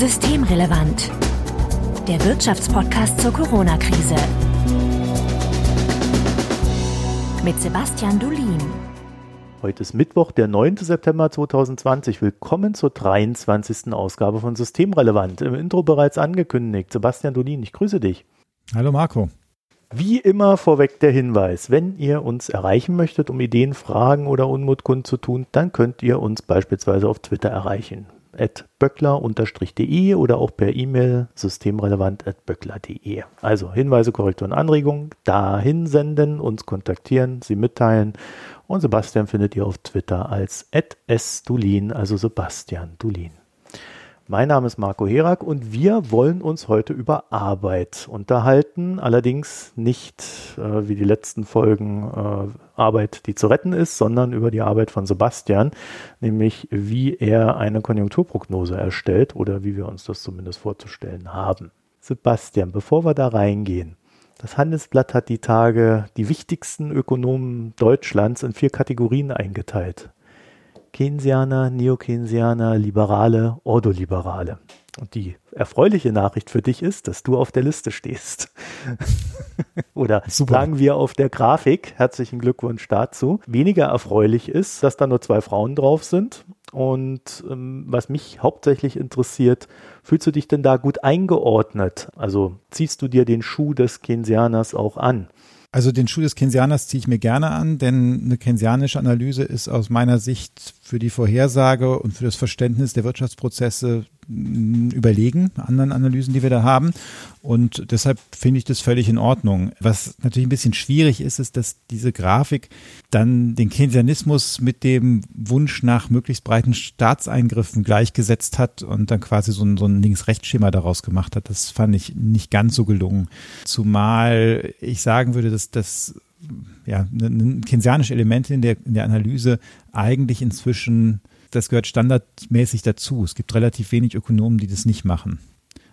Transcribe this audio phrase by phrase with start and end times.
[0.00, 1.10] Systemrelevant.
[2.08, 4.14] Der Wirtschaftspodcast zur Corona-Krise.
[7.44, 8.56] Mit Sebastian Dulin.
[9.60, 10.78] Heute ist Mittwoch, der 9.
[10.78, 12.22] September 2020.
[12.22, 13.92] Willkommen zur 23.
[13.92, 15.42] Ausgabe von Systemrelevant.
[15.42, 16.90] Im Intro bereits angekündigt.
[16.94, 18.24] Sebastian Dulin, ich grüße dich.
[18.74, 19.28] Hallo Marco.
[19.92, 24.82] Wie immer vorweg der Hinweis, wenn ihr uns erreichen möchtet, um Ideen, Fragen oder Unmut
[24.82, 28.06] kundzutun, dann könnt ihr uns beispielsweise auf Twitter erreichen.
[28.36, 33.22] At böckler-de oder auch per E-Mail systemrelevant at böckler.de.
[33.40, 38.12] Also Hinweise, Korrekturen, Anregungen dahin senden, uns kontaktieren, sie mitteilen.
[38.66, 40.68] Und Sebastian findet ihr auf Twitter als
[41.08, 43.39] sdulin, also Sebastian Dulin.
[44.30, 49.00] Mein Name ist Marco Herak und wir wollen uns heute über Arbeit unterhalten.
[49.00, 50.22] Allerdings nicht
[50.56, 54.92] äh, wie die letzten Folgen äh, Arbeit, die zu retten ist, sondern über die Arbeit
[54.92, 55.72] von Sebastian,
[56.20, 61.72] nämlich wie er eine Konjunkturprognose erstellt oder wie wir uns das zumindest vorzustellen haben.
[61.98, 63.96] Sebastian, bevor wir da reingehen,
[64.38, 70.10] das Handelsblatt hat die Tage die wichtigsten Ökonomen Deutschlands in vier Kategorien eingeteilt.
[70.92, 74.58] Keynesianer, Neo-Keynesianer, Liberale, Ordoliberale.
[74.98, 78.52] Und die erfreuliche Nachricht für dich ist, dass du auf der Liste stehst.
[79.94, 80.54] Oder Super.
[80.54, 81.94] sagen wir auf der Grafik.
[81.96, 83.40] Herzlichen Glückwunsch dazu.
[83.46, 86.44] Weniger erfreulich ist, dass da nur zwei Frauen drauf sind.
[86.72, 89.68] Und ähm, was mich hauptsächlich interessiert,
[90.02, 92.08] fühlst du dich denn da gut eingeordnet?
[92.16, 95.28] Also ziehst du dir den Schuh des Keynesianers auch an?
[95.72, 99.68] Also den Schuh des Keynesianers ziehe ich mir gerne an, denn eine keynesianische Analyse ist
[99.68, 106.34] aus meiner Sicht für die Vorhersage und für das Verständnis der Wirtschaftsprozesse überlegen, anderen Analysen,
[106.34, 106.92] die wir da haben.
[107.42, 109.70] Und deshalb finde ich das völlig in Ordnung.
[109.78, 112.70] Was natürlich ein bisschen schwierig ist, ist, dass diese Grafik
[113.10, 119.52] dann den Keynesianismus mit dem Wunsch nach möglichst breiten Staatseingriffen gleichgesetzt hat und dann quasi
[119.52, 121.48] so ein, so ein Links-Rechts-Schema daraus gemacht hat.
[121.48, 123.28] Das fand ich nicht ganz so gelungen.
[123.64, 126.16] Zumal ich sagen würde, dass das
[126.86, 129.58] ja, ein keynesianische Element in der, in der Analyse
[129.92, 131.20] eigentlich inzwischen
[131.50, 133.24] das gehört standardmäßig dazu.
[133.24, 135.40] Es gibt relativ wenig Ökonomen, die das nicht machen.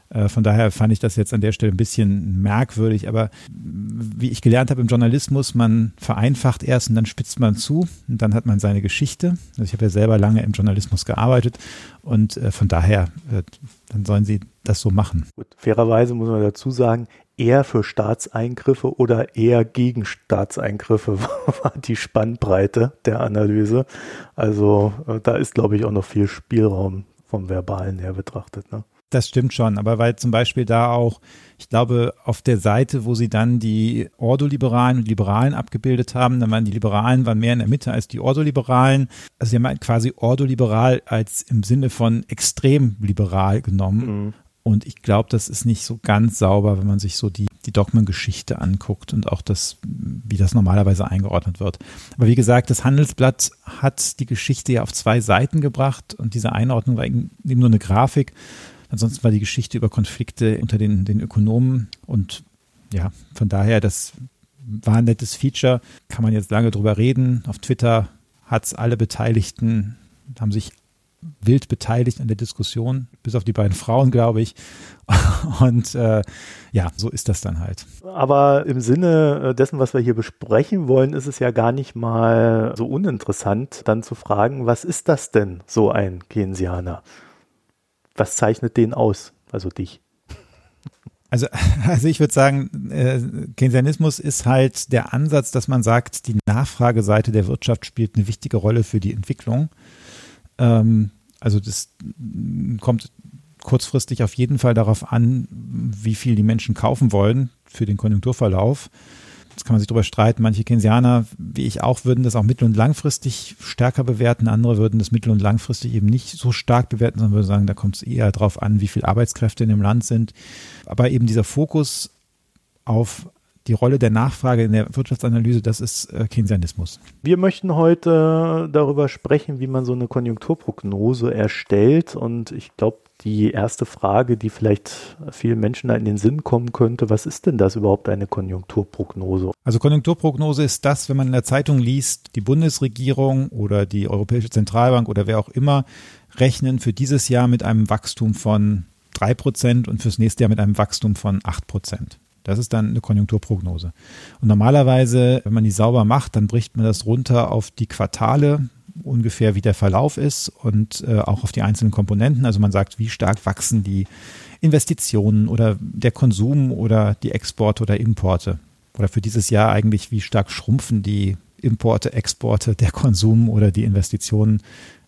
[0.09, 4.29] Äh, von daher fand ich das jetzt an der Stelle ein bisschen merkwürdig, aber wie
[4.29, 8.33] ich gelernt habe im Journalismus, man vereinfacht erst und dann spitzt man zu und dann
[8.33, 9.37] hat man seine Geschichte.
[9.51, 11.57] Also ich habe ja selber lange im Journalismus gearbeitet
[12.01, 13.43] und äh, von daher, äh,
[13.89, 15.25] dann sollen sie das so machen.
[15.35, 17.07] Gut, fairerweise muss man dazu sagen,
[17.37, 21.19] eher für Staatseingriffe oder eher gegen Staatseingriffe
[21.63, 23.85] war die Spannbreite der Analyse.
[24.35, 24.93] Also
[25.23, 28.71] da ist, glaube ich, auch noch viel Spielraum vom Verbalen her betrachtet.
[28.71, 28.83] Ne?
[29.09, 31.21] Das stimmt schon, aber weil zum Beispiel da auch,
[31.57, 36.51] ich glaube, auf der Seite, wo sie dann die Ordoliberalen und Liberalen abgebildet haben, dann
[36.51, 39.07] waren die Liberalen waren mehr in der Mitte als die Ordoliberalen.
[39.39, 44.25] Also sie haben halt quasi Ordoliberal als im Sinne von extrem liberal genommen.
[44.25, 44.33] Mhm.
[44.63, 47.71] Und ich glaube, das ist nicht so ganz sauber, wenn man sich so die, die
[47.71, 51.79] Dogmengeschichte anguckt und auch das, wie das normalerweise eingeordnet wird.
[52.17, 56.51] Aber wie gesagt, das Handelsblatt hat die Geschichte ja auf zwei Seiten gebracht und diese
[56.51, 58.33] Einordnung war eben nur eine Grafik.
[58.89, 62.43] Ansonsten war die Geschichte über Konflikte unter den, den Ökonomen und
[62.93, 64.13] ja, von daher, das
[64.65, 67.43] war ein nettes Feature, kann man jetzt lange drüber reden.
[67.47, 68.09] Auf Twitter
[68.45, 69.97] hat es alle Beteiligten,
[70.39, 70.71] haben sich
[71.41, 74.55] wild beteiligt an der Diskussion, bis auf die beiden Frauen, glaube ich.
[75.59, 76.21] Und äh,
[76.71, 77.85] ja, so ist das dann halt.
[78.03, 81.95] Aber im Sinne äh, dessen, was wir hier besprechen wollen, ist es ja gar nicht
[81.95, 87.03] mal so uninteressant, dann zu fragen, was ist das denn, so ein Keynesianer?
[88.17, 90.01] Was zeichnet den aus, also dich?
[91.29, 91.47] Also,
[91.87, 93.21] also ich würde sagen, äh,
[93.55, 98.57] Keynesianismus ist halt der Ansatz, dass man sagt, die Nachfrageseite der Wirtschaft spielt eine wichtige
[98.57, 99.69] Rolle für die Entwicklung.
[100.57, 101.89] Ähm, also das
[102.81, 103.11] kommt
[103.61, 108.89] kurzfristig auf jeden Fall darauf an, wie viel die Menschen kaufen wollen für den Konjunkturverlauf.
[109.57, 110.43] Jetzt kann man sich darüber streiten.
[110.43, 114.47] Manche Keynesianer, wie ich auch, würden das auch mittel- und langfristig stärker bewerten.
[114.47, 117.73] Andere würden das mittel- und langfristig eben nicht so stark bewerten, sondern würden sagen, da
[117.73, 120.33] kommt es eher darauf an, wie viele Arbeitskräfte in dem Land sind.
[120.85, 122.11] Aber eben dieser Fokus
[122.85, 123.27] auf
[123.65, 126.99] die Rolle der Nachfrage in der Wirtschaftsanalyse, das ist äh, Keynesianismus.
[127.23, 132.15] Wir möchten heute darüber sprechen, wie man so eine Konjunkturprognose erstellt.
[132.15, 137.09] Und ich glaube, die erste Frage, die vielleicht vielen Menschen in den Sinn kommen könnte,
[137.09, 139.51] was ist denn das überhaupt eine Konjunkturprognose?
[139.63, 144.49] Also Konjunkturprognose ist das, wenn man in der Zeitung liest, die Bundesregierung oder die Europäische
[144.49, 145.85] Zentralbank oder wer auch immer
[146.35, 150.59] rechnen für dieses Jahr mit einem Wachstum von drei Prozent und fürs nächste Jahr mit
[150.59, 152.19] einem Wachstum von acht Prozent.
[152.43, 153.91] Das ist dann eine Konjunkturprognose.
[154.39, 158.69] Und normalerweise, wenn man die sauber macht, dann bricht man das runter auf die Quartale
[159.03, 162.45] ungefähr, wie der Verlauf ist und äh, auch auf die einzelnen Komponenten.
[162.45, 164.07] Also man sagt, wie stark wachsen die
[164.61, 168.59] Investitionen oder der Konsum oder die Exporte oder Importe.
[168.97, 173.83] Oder für dieses Jahr eigentlich, wie stark schrumpfen die Importe, Exporte, der Konsum oder die
[173.83, 174.61] Investitionen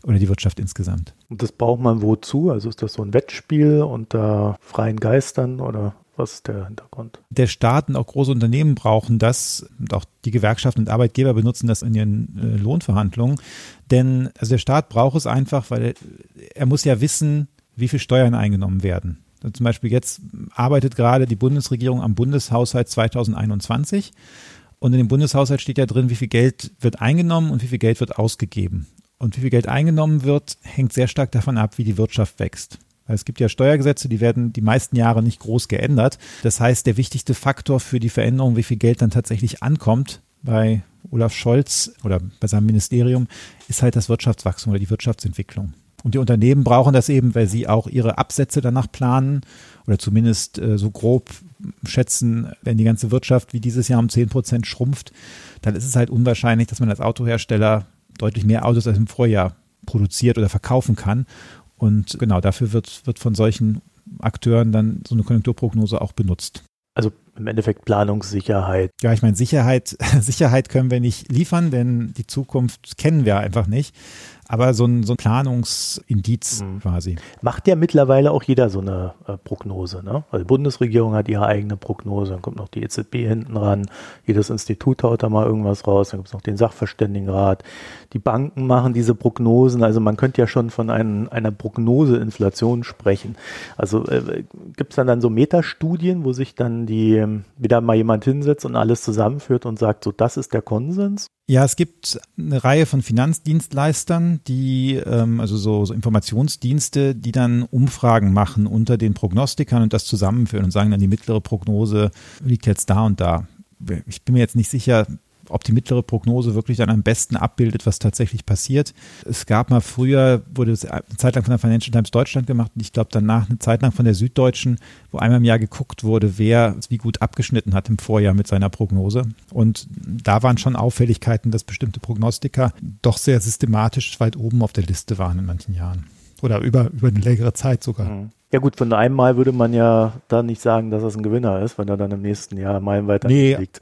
[0.04, 1.14] oder die Wirtschaft insgesamt.
[1.30, 2.52] Und das braucht man wozu?
[2.52, 7.20] Also ist das so ein Wettspiel unter freien Geistern oder was ist der Hintergrund?
[7.30, 11.68] Der Staat und auch große Unternehmen brauchen das und auch die Gewerkschaften und Arbeitgeber benutzen
[11.68, 13.40] das in ihren äh, Lohnverhandlungen.
[13.90, 15.96] Denn also der Staat braucht es einfach, weil
[16.54, 19.24] er, muss ja wissen, wie viel Steuern eingenommen werden.
[19.42, 20.22] Also zum Beispiel jetzt
[20.54, 24.12] arbeitet gerade die Bundesregierung am Bundeshaushalt 2021
[24.80, 27.80] und in dem Bundeshaushalt steht ja drin, wie viel Geld wird eingenommen und wie viel
[27.80, 28.88] Geld wird ausgegeben.
[29.18, 32.80] Und wie viel Geld eingenommen wird, hängt sehr stark davon ab, wie die Wirtschaft wächst.
[33.14, 36.18] Es gibt ja Steuergesetze, die werden die meisten Jahre nicht groß geändert.
[36.44, 40.84] Das heißt, der wichtigste Faktor für die Veränderung, wie viel Geld dann tatsächlich ankommt bei
[41.12, 43.28] Olaf Scholz oder bei seinem Ministerium,
[43.68, 45.74] ist halt das Wirtschaftswachstum oder die Wirtschaftsentwicklung.
[46.04, 49.42] Und die Unternehmen brauchen das eben, weil sie auch ihre Absätze danach planen
[49.86, 51.30] oder zumindest äh, so grob
[51.84, 55.12] schätzen, wenn die ganze Wirtschaft wie dieses Jahr um 10 Prozent schrumpft,
[55.62, 57.86] dann ist es halt unwahrscheinlich, dass man als Autohersteller
[58.18, 59.56] deutlich mehr Autos als im Vorjahr
[59.86, 61.26] produziert oder verkaufen kann.
[61.80, 63.82] Und genau dafür wird, wird von solchen
[64.20, 66.64] Akteuren dann so eine Konjunkturprognose auch benutzt.
[66.94, 68.92] Also im Endeffekt Planungssicherheit.
[69.02, 73.68] Ja, ich meine, Sicherheit, Sicherheit können wir nicht liefern, denn die Zukunft kennen wir einfach
[73.68, 73.96] nicht
[74.52, 76.80] aber so ein, so ein Planungsindiz mhm.
[76.80, 77.18] quasi.
[77.42, 80.04] Macht ja mittlerweile auch jeder so eine äh, Prognose.
[80.04, 80.24] Ne?
[80.32, 83.88] Also die Bundesregierung hat ihre eigene Prognose, dann kommt noch die EZB hinten ran,
[84.26, 87.64] jedes Institut haut da mal irgendwas raus, dann gibt es noch den Sachverständigenrat.
[88.14, 93.36] Die Banken machen diese Prognosen, also man könnte ja schon von einem, einer Prognoseinflation sprechen.
[93.78, 94.46] Also äh,
[94.76, 98.66] gibt es dann, dann so Metastudien, wo sich dann die ähm, wieder mal jemand hinsetzt
[98.66, 101.28] und alles zusammenführt und sagt, so das ist der Konsens?
[101.50, 107.64] Ja, es gibt eine Reihe von Finanzdienstleistern, die, ähm, also so, so Informationsdienste, die dann
[107.64, 112.12] Umfragen machen unter den Prognostikern und das zusammenführen und sagen dann, die mittlere Prognose
[112.46, 113.48] liegt jetzt da und da.
[114.06, 115.08] Ich bin mir jetzt nicht sicher,
[115.50, 118.94] ob die mittlere Prognose wirklich dann am besten abbildet, was tatsächlich passiert.
[119.26, 122.72] Es gab mal früher, wurde es eine Zeit lang von der Financial Times Deutschland gemacht
[122.76, 124.80] und ich glaube danach eine Zeit lang von der Süddeutschen,
[125.12, 128.70] wo einmal im Jahr geguckt wurde, wer wie gut abgeschnitten hat im Vorjahr mit seiner
[128.70, 129.24] Prognose.
[129.52, 134.84] Und da waren schon Auffälligkeiten, dass bestimmte Prognostiker doch sehr systematisch weit oben auf der
[134.84, 136.06] Liste waren in manchen Jahren.
[136.42, 138.10] Oder über, über eine längere Zeit sogar.
[138.10, 138.30] Mhm.
[138.52, 141.62] Ja gut, von einem Mal würde man ja da nicht sagen, dass das ein Gewinner
[141.62, 143.80] ist, wenn er dann im nächsten Jahr meilenweit nee, liegt.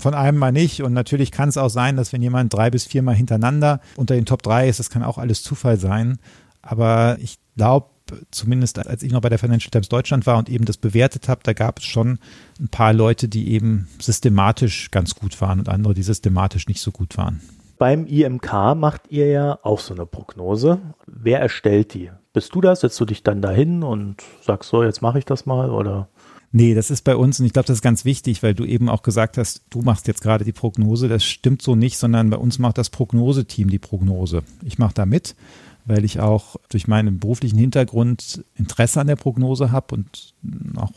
[0.00, 0.82] Von einem mal nicht.
[0.82, 4.26] Und natürlich kann es auch sein, dass wenn jemand drei bis viermal hintereinander unter den
[4.26, 6.18] Top 3 ist, das kann auch alles Zufall sein.
[6.62, 7.86] Aber ich glaube,
[8.30, 11.40] zumindest als ich noch bei der Financial Times Deutschland war und eben das bewertet habe,
[11.44, 12.18] da gab es schon
[12.58, 16.90] ein paar Leute, die eben systematisch ganz gut waren und andere, die systematisch nicht so
[16.90, 17.40] gut waren.
[17.78, 20.80] Beim IMK macht ihr ja auch so eine Prognose.
[21.06, 22.10] Wer erstellt die?
[22.32, 22.80] Bist du das?
[22.80, 26.08] Setzt du dich dann dahin und sagst so, jetzt mache ich das mal oder?
[26.52, 28.88] Nee, das ist bei uns und ich glaube, das ist ganz wichtig, weil du eben
[28.88, 31.08] auch gesagt hast, du machst jetzt gerade die Prognose.
[31.08, 34.42] Das stimmt so nicht, sondern bei uns macht das Prognoseteam die Prognose.
[34.64, 35.36] Ich mache da mit,
[35.84, 40.34] weil ich auch durch meinen beruflichen Hintergrund Interesse an der Prognose habe und
[40.76, 40.90] auch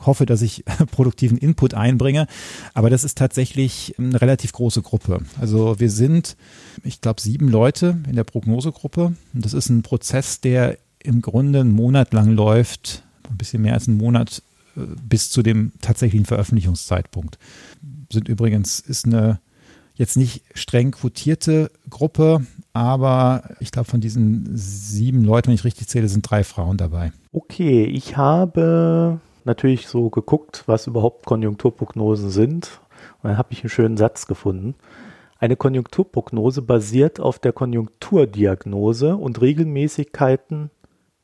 [0.00, 2.26] hoffe, dass ich produktiven Input einbringe.
[2.72, 5.20] Aber das ist tatsächlich eine relativ große Gruppe.
[5.38, 6.36] Also wir sind,
[6.84, 9.14] ich glaube, sieben Leute in der Prognosegruppe.
[9.34, 13.74] Und das ist ein Prozess, der im Grunde einen Monat lang läuft, ein bisschen mehr
[13.74, 14.42] als einen Monat
[14.76, 17.38] bis zu dem tatsächlichen Veröffentlichungszeitpunkt.
[18.12, 19.40] Sind übrigens, ist eine
[19.94, 25.88] jetzt nicht streng quotierte Gruppe, aber ich glaube, von diesen sieben Leuten, wenn ich richtig
[25.88, 27.12] zähle, sind drei Frauen dabei.
[27.32, 32.80] Okay, ich habe natürlich so geguckt, was überhaupt Konjunkturprognosen sind.
[33.22, 34.74] Und dann habe ich einen schönen Satz gefunden.
[35.38, 40.70] Eine Konjunkturprognose basiert auf der Konjunkturdiagnose und Regelmäßigkeiten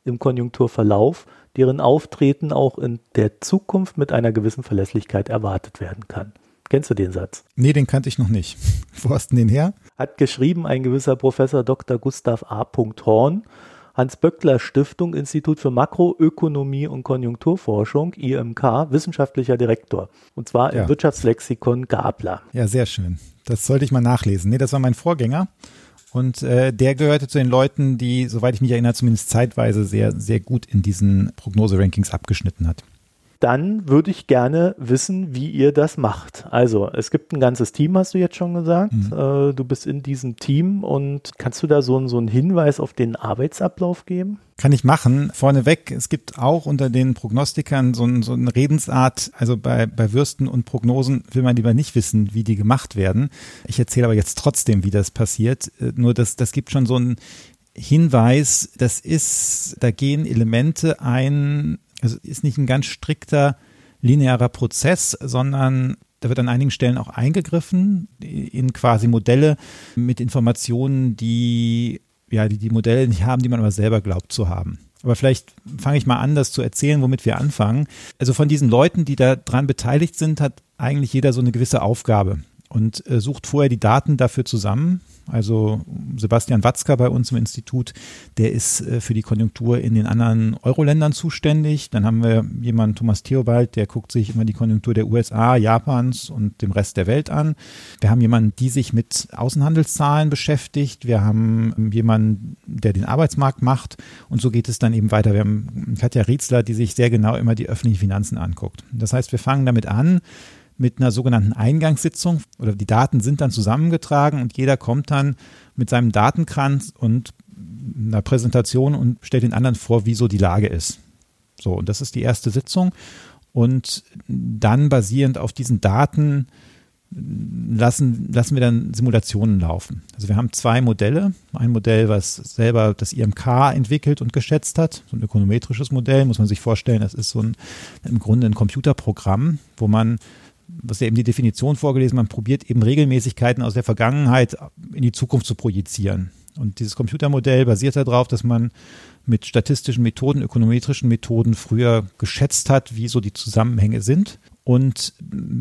[0.05, 6.33] im Konjunkturverlauf deren Auftreten auch in der Zukunft mit einer gewissen Verlässlichkeit erwartet werden kann.
[6.69, 7.45] Kennst du den Satz?
[7.55, 8.57] Nee, den kannte ich noch nicht.
[9.03, 9.75] Wo hast du den her?
[9.99, 11.99] Hat geschrieben ein gewisser Professor Dr.
[11.99, 12.67] Gustav A.
[13.05, 13.43] Horn,
[13.95, 20.09] Hans-Böckler Stiftung, Institut für Makroökonomie und Konjunkturforschung, IMK, wissenschaftlicher Direktor.
[20.35, 20.83] Und zwar ja.
[20.83, 22.41] im Wirtschaftslexikon Gabler.
[22.53, 23.19] Ja, sehr schön.
[23.45, 24.51] Das sollte ich mal nachlesen.
[24.51, 25.49] Nee, das war mein Vorgänger.
[26.13, 30.13] Und äh, der gehörte zu den Leuten, die, soweit ich mich erinnere, zumindest zeitweise sehr,
[30.13, 32.85] sehr gut in diesen Prognose-Rankings abgeschnitten hat.
[33.43, 36.47] Dann würde ich gerne wissen, wie ihr das macht.
[36.51, 38.93] Also, es gibt ein ganzes Team, hast du jetzt schon gesagt.
[38.93, 39.13] Mhm.
[39.13, 42.93] Äh, du bist in diesem Team und kannst du da so, so einen Hinweis auf
[42.93, 44.39] den Arbeitsablauf geben?
[44.59, 45.33] Kann ich machen.
[45.35, 50.13] Vorneweg, es gibt auch unter den Prognostikern so, ein, so eine Redensart, also bei, bei
[50.13, 53.31] Würsten und Prognosen will man lieber nicht wissen, wie die gemacht werden.
[53.67, 55.73] Ich erzähle aber jetzt trotzdem, wie das passiert.
[55.81, 57.17] Äh, nur das, das gibt schon so einen
[57.75, 63.57] Hinweis, das ist, da gehen Elemente ein, also ist nicht ein ganz strikter
[64.01, 69.57] linearer Prozess, sondern da wird an einigen Stellen auch eingegriffen in quasi Modelle
[69.97, 74.49] mit Informationen, die ja, die die Modelle nicht haben, die man aber selber glaubt zu
[74.49, 74.79] haben.
[75.03, 77.87] Aber vielleicht fange ich mal an, das zu erzählen, womit wir anfangen.
[78.19, 81.83] Also von diesen Leuten, die da dran beteiligt sind, hat eigentlich jeder so eine gewisse
[81.83, 82.39] Aufgabe
[82.73, 85.01] und äh, sucht vorher die Daten dafür zusammen,
[85.31, 85.81] also
[86.17, 87.95] Sebastian Watzka bei uns im Institut,
[88.39, 91.91] der ist äh, für die Konjunktur in den anderen Euro-Ländern zuständig.
[91.91, 96.29] Dann haben wir jemanden, Thomas Theobald, der guckt sich immer die Konjunktur der USA, Japans
[96.29, 97.55] und dem Rest der Welt an.
[98.01, 101.07] Wir haben jemanden, die sich mit Außenhandelszahlen beschäftigt.
[101.07, 103.97] Wir haben jemanden, der den Arbeitsmarkt macht.
[104.29, 105.33] Und so geht es dann eben weiter.
[105.33, 108.83] Wir haben Katja Rietzler, die sich sehr genau immer die öffentlichen Finanzen anguckt.
[108.93, 110.21] Das heißt, wir fangen damit an,
[110.83, 115.37] mit einer sogenannten Eingangssitzung oder die Daten sind dann zusammengetragen und jeder kommt dann
[115.77, 117.31] mit seinem Datenkranz und
[117.97, 120.99] einer Präsentation und stellt den anderen vor, wie so die Lage ist.
[121.61, 122.91] So, und das ist die erste Sitzung.
[123.53, 126.49] Und dann basierend auf diesen Daten
[127.11, 130.03] lassen, lassen wir dann Simulationen laufen.
[130.17, 131.33] Also wir haben zwei Modelle.
[131.53, 136.39] Ein Modell, was selber das IMK entwickelt und geschätzt hat, so ein ökonometrisches Modell, muss
[136.39, 137.57] man sich vorstellen, das ist so ein
[138.05, 140.19] im Grunde ein Computerprogramm, wo man
[140.83, 144.57] was ja eben die Definition vorgelesen, man probiert eben Regelmäßigkeiten aus der Vergangenheit
[144.93, 146.31] in die Zukunft zu projizieren.
[146.59, 148.73] Und dieses Computermodell basiert darauf, dass man
[149.25, 155.15] mit statistischen Methoden, ökonometrischen Methoden früher geschätzt hat, wie so die Zusammenhänge sind und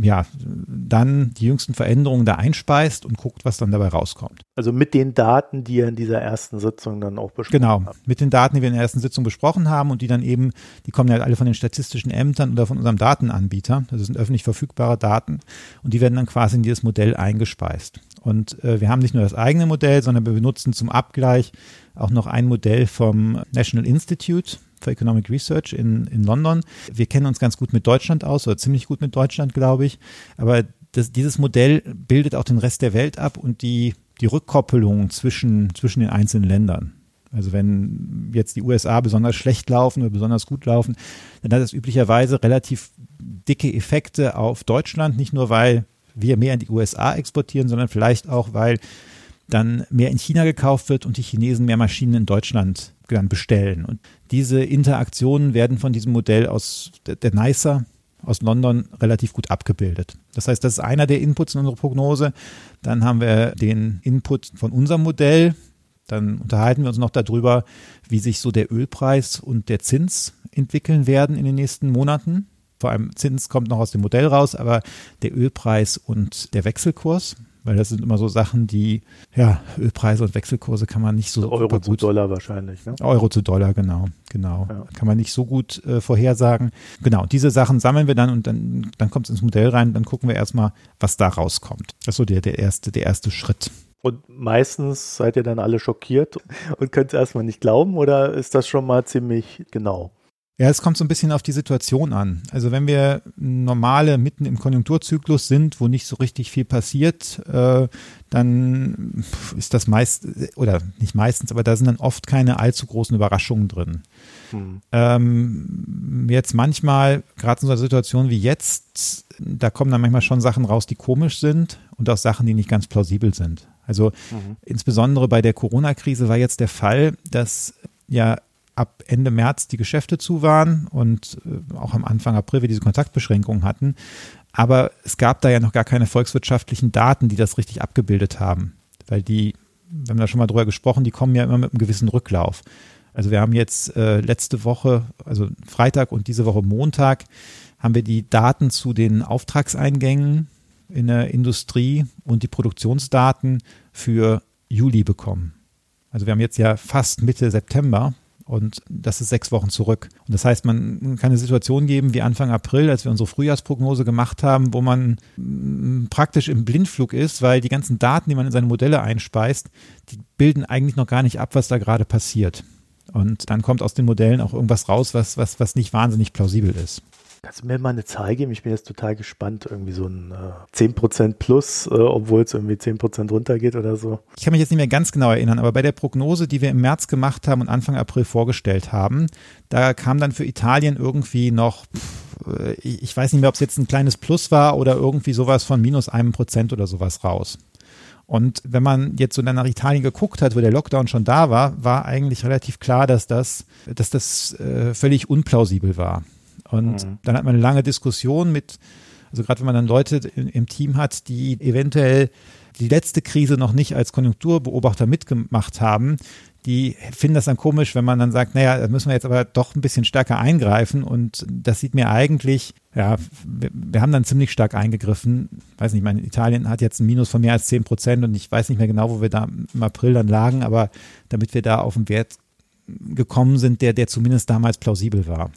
[0.03, 4.41] ja, dann die jüngsten Veränderungen da einspeist und guckt, was dann dabei rauskommt.
[4.55, 8.07] Also mit den Daten, die ihr in dieser ersten Sitzung dann auch besprochen genau, habt.
[8.07, 10.51] mit den Daten, die wir in der ersten Sitzung besprochen haben und die dann eben,
[10.85, 13.85] die kommen ja alle von den statistischen Ämtern oder von unserem Datenanbieter.
[13.89, 15.39] Das sind öffentlich verfügbare Daten
[15.83, 18.01] und die werden dann quasi in dieses Modell eingespeist.
[18.21, 21.53] Und äh, wir haben nicht nur das eigene Modell, sondern wir benutzen zum Abgleich
[21.95, 26.61] auch noch ein Modell vom National Institute for Economic Research in, in London.
[26.91, 29.99] Wir kennen uns ganz gut mit Deutschland aus, oder ziemlich gut mit Deutschland, glaube ich.
[30.37, 35.09] Aber das, dieses Modell bildet auch den Rest der Welt ab und die, die Rückkoppelung
[35.09, 36.93] zwischen, zwischen den einzelnen Ländern.
[37.31, 40.95] Also wenn jetzt die USA besonders schlecht laufen oder besonders gut laufen,
[41.41, 46.59] dann hat das üblicherweise relativ dicke Effekte auf Deutschland, nicht nur weil wir mehr in
[46.59, 48.79] die USA exportieren, sondern vielleicht auch, weil
[49.53, 53.85] dann mehr in China gekauft wird und die Chinesen mehr Maschinen in Deutschland dann bestellen.
[53.85, 53.99] Und
[54.31, 57.85] diese Interaktionen werden von diesem Modell aus der, der NICER
[58.23, 60.17] aus London relativ gut abgebildet.
[60.33, 62.33] Das heißt, das ist einer der Inputs in unserer Prognose.
[62.81, 65.55] Dann haben wir den Input von unserem Modell.
[66.07, 67.65] Dann unterhalten wir uns noch darüber,
[68.07, 72.47] wie sich so der Ölpreis und der Zins entwickeln werden in den nächsten Monaten.
[72.79, 74.81] Vor allem Zins kommt noch aus dem Modell raus, aber
[75.21, 79.01] der Ölpreis und der Wechselkurs weil das sind immer so Sachen, die,
[79.35, 82.95] ja, Ölpreise und Wechselkurse kann man nicht so also Euro zu Dollar wahrscheinlich, ne?
[83.01, 84.67] Euro zu Dollar, genau, genau.
[84.69, 84.85] Ja.
[84.93, 86.71] Kann man nicht so gut äh, vorhersagen.
[87.03, 90.05] Genau, diese Sachen sammeln wir dann und dann, dann kommt es ins Modell rein, dann
[90.05, 91.95] gucken wir erstmal, was da rauskommt.
[92.05, 93.71] Das ist so der, der erste, der erste Schritt.
[94.01, 96.37] Und meistens seid ihr dann alle schockiert
[96.77, 100.11] und könnt es erstmal nicht glauben oder ist das schon mal ziemlich genau?
[100.57, 102.43] Ja, es kommt so ein bisschen auf die Situation an.
[102.51, 107.87] Also wenn wir normale mitten im Konjunkturzyklus sind, wo nicht so richtig viel passiert, äh,
[108.29, 109.23] dann
[109.57, 113.69] ist das meist oder nicht meistens, aber da sind dann oft keine allzu großen Überraschungen
[113.69, 114.03] drin.
[114.51, 114.81] Hm.
[114.91, 120.41] Ähm, jetzt manchmal, gerade in so einer Situation wie jetzt, da kommen dann manchmal schon
[120.41, 123.67] Sachen raus, die komisch sind und auch Sachen, die nicht ganz plausibel sind.
[123.87, 124.57] Also mhm.
[124.61, 127.73] insbesondere bei der Corona-Krise war jetzt der Fall, dass
[128.07, 128.37] ja
[128.75, 132.81] ab Ende März die Geschäfte zu waren und äh, auch am Anfang April wir diese
[132.81, 133.95] Kontaktbeschränkungen hatten.
[134.53, 138.73] Aber es gab da ja noch gar keine volkswirtschaftlichen Daten, die das richtig abgebildet haben.
[139.07, 139.53] Weil die,
[139.89, 142.61] wir haben da schon mal drüber gesprochen, die kommen ja immer mit einem gewissen Rücklauf.
[143.13, 147.25] Also wir haben jetzt äh, letzte Woche, also Freitag und diese Woche Montag,
[147.79, 150.47] haben wir die Daten zu den Auftragseingängen
[150.87, 155.53] in der Industrie und die Produktionsdaten für Juli bekommen.
[156.11, 158.13] Also wir haben jetzt ja fast Mitte September
[158.51, 160.09] und das ist sechs Wochen zurück.
[160.27, 164.03] Und das heißt, man kann eine Situation geben wie Anfang April, als wir unsere Frühjahrsprognose
[164.03, 168.45] gemacht haben, wo man mm, praktisch im Blindflug ist, weil die ganzen Daten, die man
[168.45, 169.69] in seine Modelle einspeist,
[170.09, 172.65] die bilden eigentlich noch gar nicht ab, was da gerade passiert.
[173.13, 176.75] Und dann kommt aus den Modellen auch irgendwas raus, was, was, was nicht wahnsinnig plausibel
[176.75, 177.03] ist.
[177.43, 178.51] Kannst du mir mal eine Zahl geben?
[178.51, 179.65] Ich bin jetzt total gespannt.
[179.67, 184.19] Irgendwie so ein äh, 10% plus, äh, obwohl es irgendwie 10% runtergeht oder so.
[184.37, 186.69] Ich kann mich jetzt nicht mehr ganz genau erinnern, aber bei der Prognose, die wir
[186.69, 189.25] im März gemacht haben und Anfang April vorgestellt haben,
[189.69, 193.79] da kam dann für Italien irgendwie noch, pff, ich weiß nicht mehr, ob es jetzt
[193.79, 197.57] ein kleines Plus war oder irgendwie sowas von minus einem Prozent oder sowas raus.
[198.27, 201.49] Und wenn man jetzt so dann nach Italien geguckt hat, wo der Lockdown schon da
[201.49, 206.23] war, war eigentlich relativ klar, dass das, dass das äh, völlig unplausibel war.
[206.71, 207.17] Und mhm.
[207.23, 208.79] dann hat man eine lange Diskussion mit,
[209.31, 212.29] also gerade wenn man dann Leute im Team hat, die eventuell
[212.79, 216.17] die letzte Krise noch nicht als Konjunkturbeobachter mitgemacht haben,
[216.65, 219.45] die finden das dann komisch, wenn man dann sagt, naja, da müssen wir jetzt aber
[219.45, 224.23] doch ein bisschen stärker eingreifen und das sieht mir eigentlich, ja, wir, wir haben dann
[224.23, 225.49] ziemlich stark eingegriffen.
[225.77, 228.51] Weiß nicht, mein Italien hat jetzt ein Minus von mehr als 10 Prozent und ich
[228.51, 230.91] weiß nicht mehr genau, wo wir da im April dann lagen, aber
[231.29, 232.37] damit wir da auf den Wert
[232.87, 235.51] gekommen sind, der, der zumindest damals plausibel war.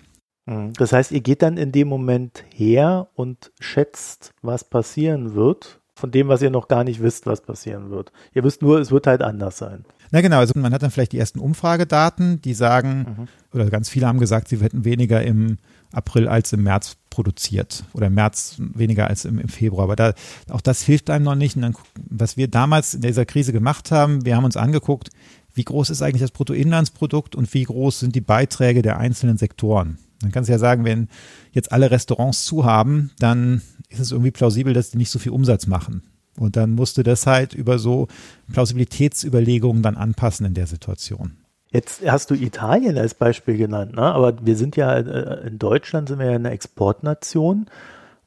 [0.46, 0.72] Mhm.
[0.74, 6.10] Das heißt, ihr geht dann in dem Moment her und schätzt, was passieren wird, von
[6.10, 8.12] dem, was ihr noch gar nicht wisst, was passieren wird.
[8.34, 9.84] Ihr wisst nur, es wird halt anders sein.
[10.10, 13.28] Na genau, also man hat dann vielleicht die ersten Umfragedaten, die sagen, mhm.
[13.52, 15.58] oder ganz viele haben gesagt, sie hätten weniger im
[15.92, 19.84] April als im März produziert oder im März weniger als im, im Februar.
[19.84, 20.14] Aber da,
[20.50, 21.54] auch das hilft einem noch nicht.
[21.56, 21.76] Und dann,
[22.10, 25.10] was wir damals in dieser Krise gemacht haben, wir haben uns angeguckt,
[25.54, 29.98] wie groß ist eigentlich das Bruttoinlandsprodukt und wie groß sind die Beiträge der einzelnen Sektoren.
[30.24, 31.08] Dann kannst du ja sagen, wenn
[31.52, 35.32] jetzt alle Restaurants zu haben, dann ist es irgendwie plausibel, dass die nicht so viel
[35.32, 36.02] Umsatz machen.
[36.36, 38.08] Und dann musst du das halt über so
[38.52, 41.36] Plausibilitätsüberlegungen dann anpassen in der Situation.
[41.70, 44.02] Jetzt hast du Italien als Beispiel genannt, ne?
[44.02, 47.66] aber wir sind ja äh, in Deutschland sind wir ja eine Exportnation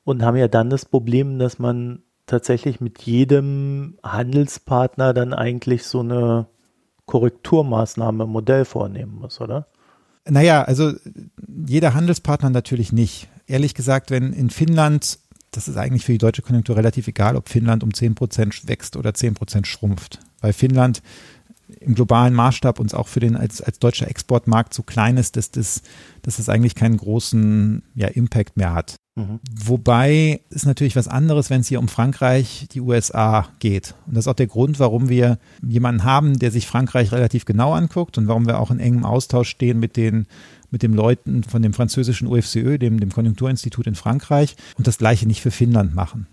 [0.03, 6.01] und haben ja dann das Problem, dass man tatsächlich mit jedem Handelspartner dann eigentlich so
[6.01, 6.47] eine
[7.05, 9.67] Korrekturmaßnahme im Modell vornehmen muss, oder?
[10.29, 10.93] Naja, also
[11.65, 13.27] jeder Handelspartner natürlich nicht.
[13.45, 15.19] Ehrlich gesagt, wenn in Finnland,
[15.51, 18.97] das ist eigentlich für die deutsche Konjunktur relativ egal, ob Finnland um 10 Prozent wächst
[18.97, 20.19] oder 10 Prozent schrumpft.
[20.41, 21.01] Weil Finnland
[21.79, 25.51] im globalen Maßstab uns auch für den als, als deutscher Exportmarkt so klein ist, dass
[25.51, 25.81] das,
[26.21, 28.95] dass das eigentlich keinen großen ja, Impact mehr hat.
[29.17, 29.39] Mhm.
[29.65, 33.95] Wobei ist natürlich was anderes, wenn es hier um Frankreich, die USA geht.
[34.05, 37.73] Und das ist auch der Grund, warum wir jemanden haben, der sich Frankreich relativ genau
[37.73, 40.27] anguckt und warum wir auch in engem Austausch stehen mit den
[40.69, 45.25] mit den Leuten von dem französischen UFCE, dem, dem Konjunkturinstitut in Frankreich und das gleiche
[45.25, 46.27] nicht für Finnland machen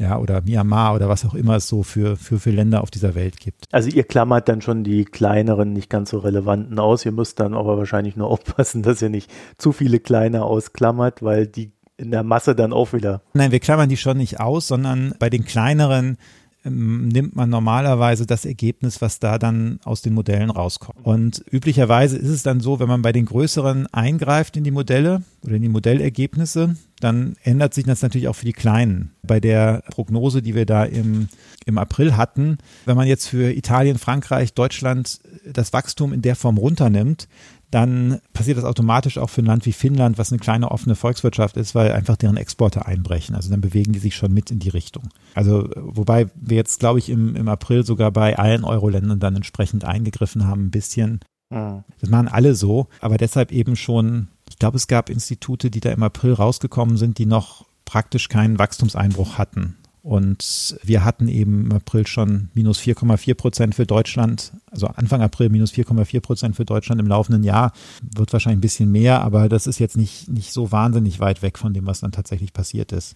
[0.00, 3.14] ja, oder Myanmar oder was auch immer es so für, für, für Länder auf dieser
[3.14, 3.66] Welt gibt.
[3.70, 7.04] Also ihr klammert dann schon die kleineren, nicht ganz so relevanten aus.
[7.04, 11.46] Ihr müsst dann aber wahrscheinlich nur aufpassen, dass ihr nicht zu viele kleine ausklammert, weil
[11.46, 13.20] die in der Masse dann auch wieder.
[13.34, 16.16] Nein, wir klammern die schon nicht aus, sondern bei den kleineren
[16.64, 21.04] ähm, nimmt man normalerweise das Ergebnis, was da dann aus den Modellen rauskommt.
[21.04, 25.22] Und üblicherweise ist es dann so, wenn man bei den größeren eingreift in die Modelle
[25.42, 29.12] oder in die Modellergebnisse, dann ändert sich das natürlich auch für die kleinen.
[29.22, 31.28] Bei der Prognose, die wir da im,
[31.64, 36.58] im April hatten, wenn man jetzt für Italien, Frankreich, Deutschland das Wachstum in der Form
[36.58, 37.26] runternimmt,
[37.70, 41.56] dann passiert das automatisch auch für ein Land wie Finnland, was eine kleine offene Volkswirtschaft
[41.56, 43.36] ist, weil einfach deren Exporte einbrechen.
[43.36, 45.08] Also dann bewegen die sich schon mit in die Richtung.
[45.34, 49.84] Also wobei wir jetzt, glaube ich, im, im April sogar bei allen Euro-Ländern dann entsprechend
[49.84, 51.20] eingegriffen haben, ein bisschen.
[51.50, 51.84] Mhm.
[52.00, 55.90] Das machen alle so, aber deshalb eben schon, ich glaube, es gab Institute, die da
[55.90, 59.76] im April rausgekommen sind, die noch praktisch keinen Wachstumseinbruch hatten.
[60.10, 65.50] Und wir hatten eben im April schon minus 4,4 Prozent für Deutschland, also Anfang April
[65.50, 67.72] minus 4,4 Prozent für Deutschland im laufenden Jahr.
[68.02, 71.58] Wird wahrscheinlich ein bisschen mehr, aber das ist jetzt nicht, nicht so wahnsinnig weit weg
[71.58, 73.14] von dem, was dann tatsächlich passiert ist.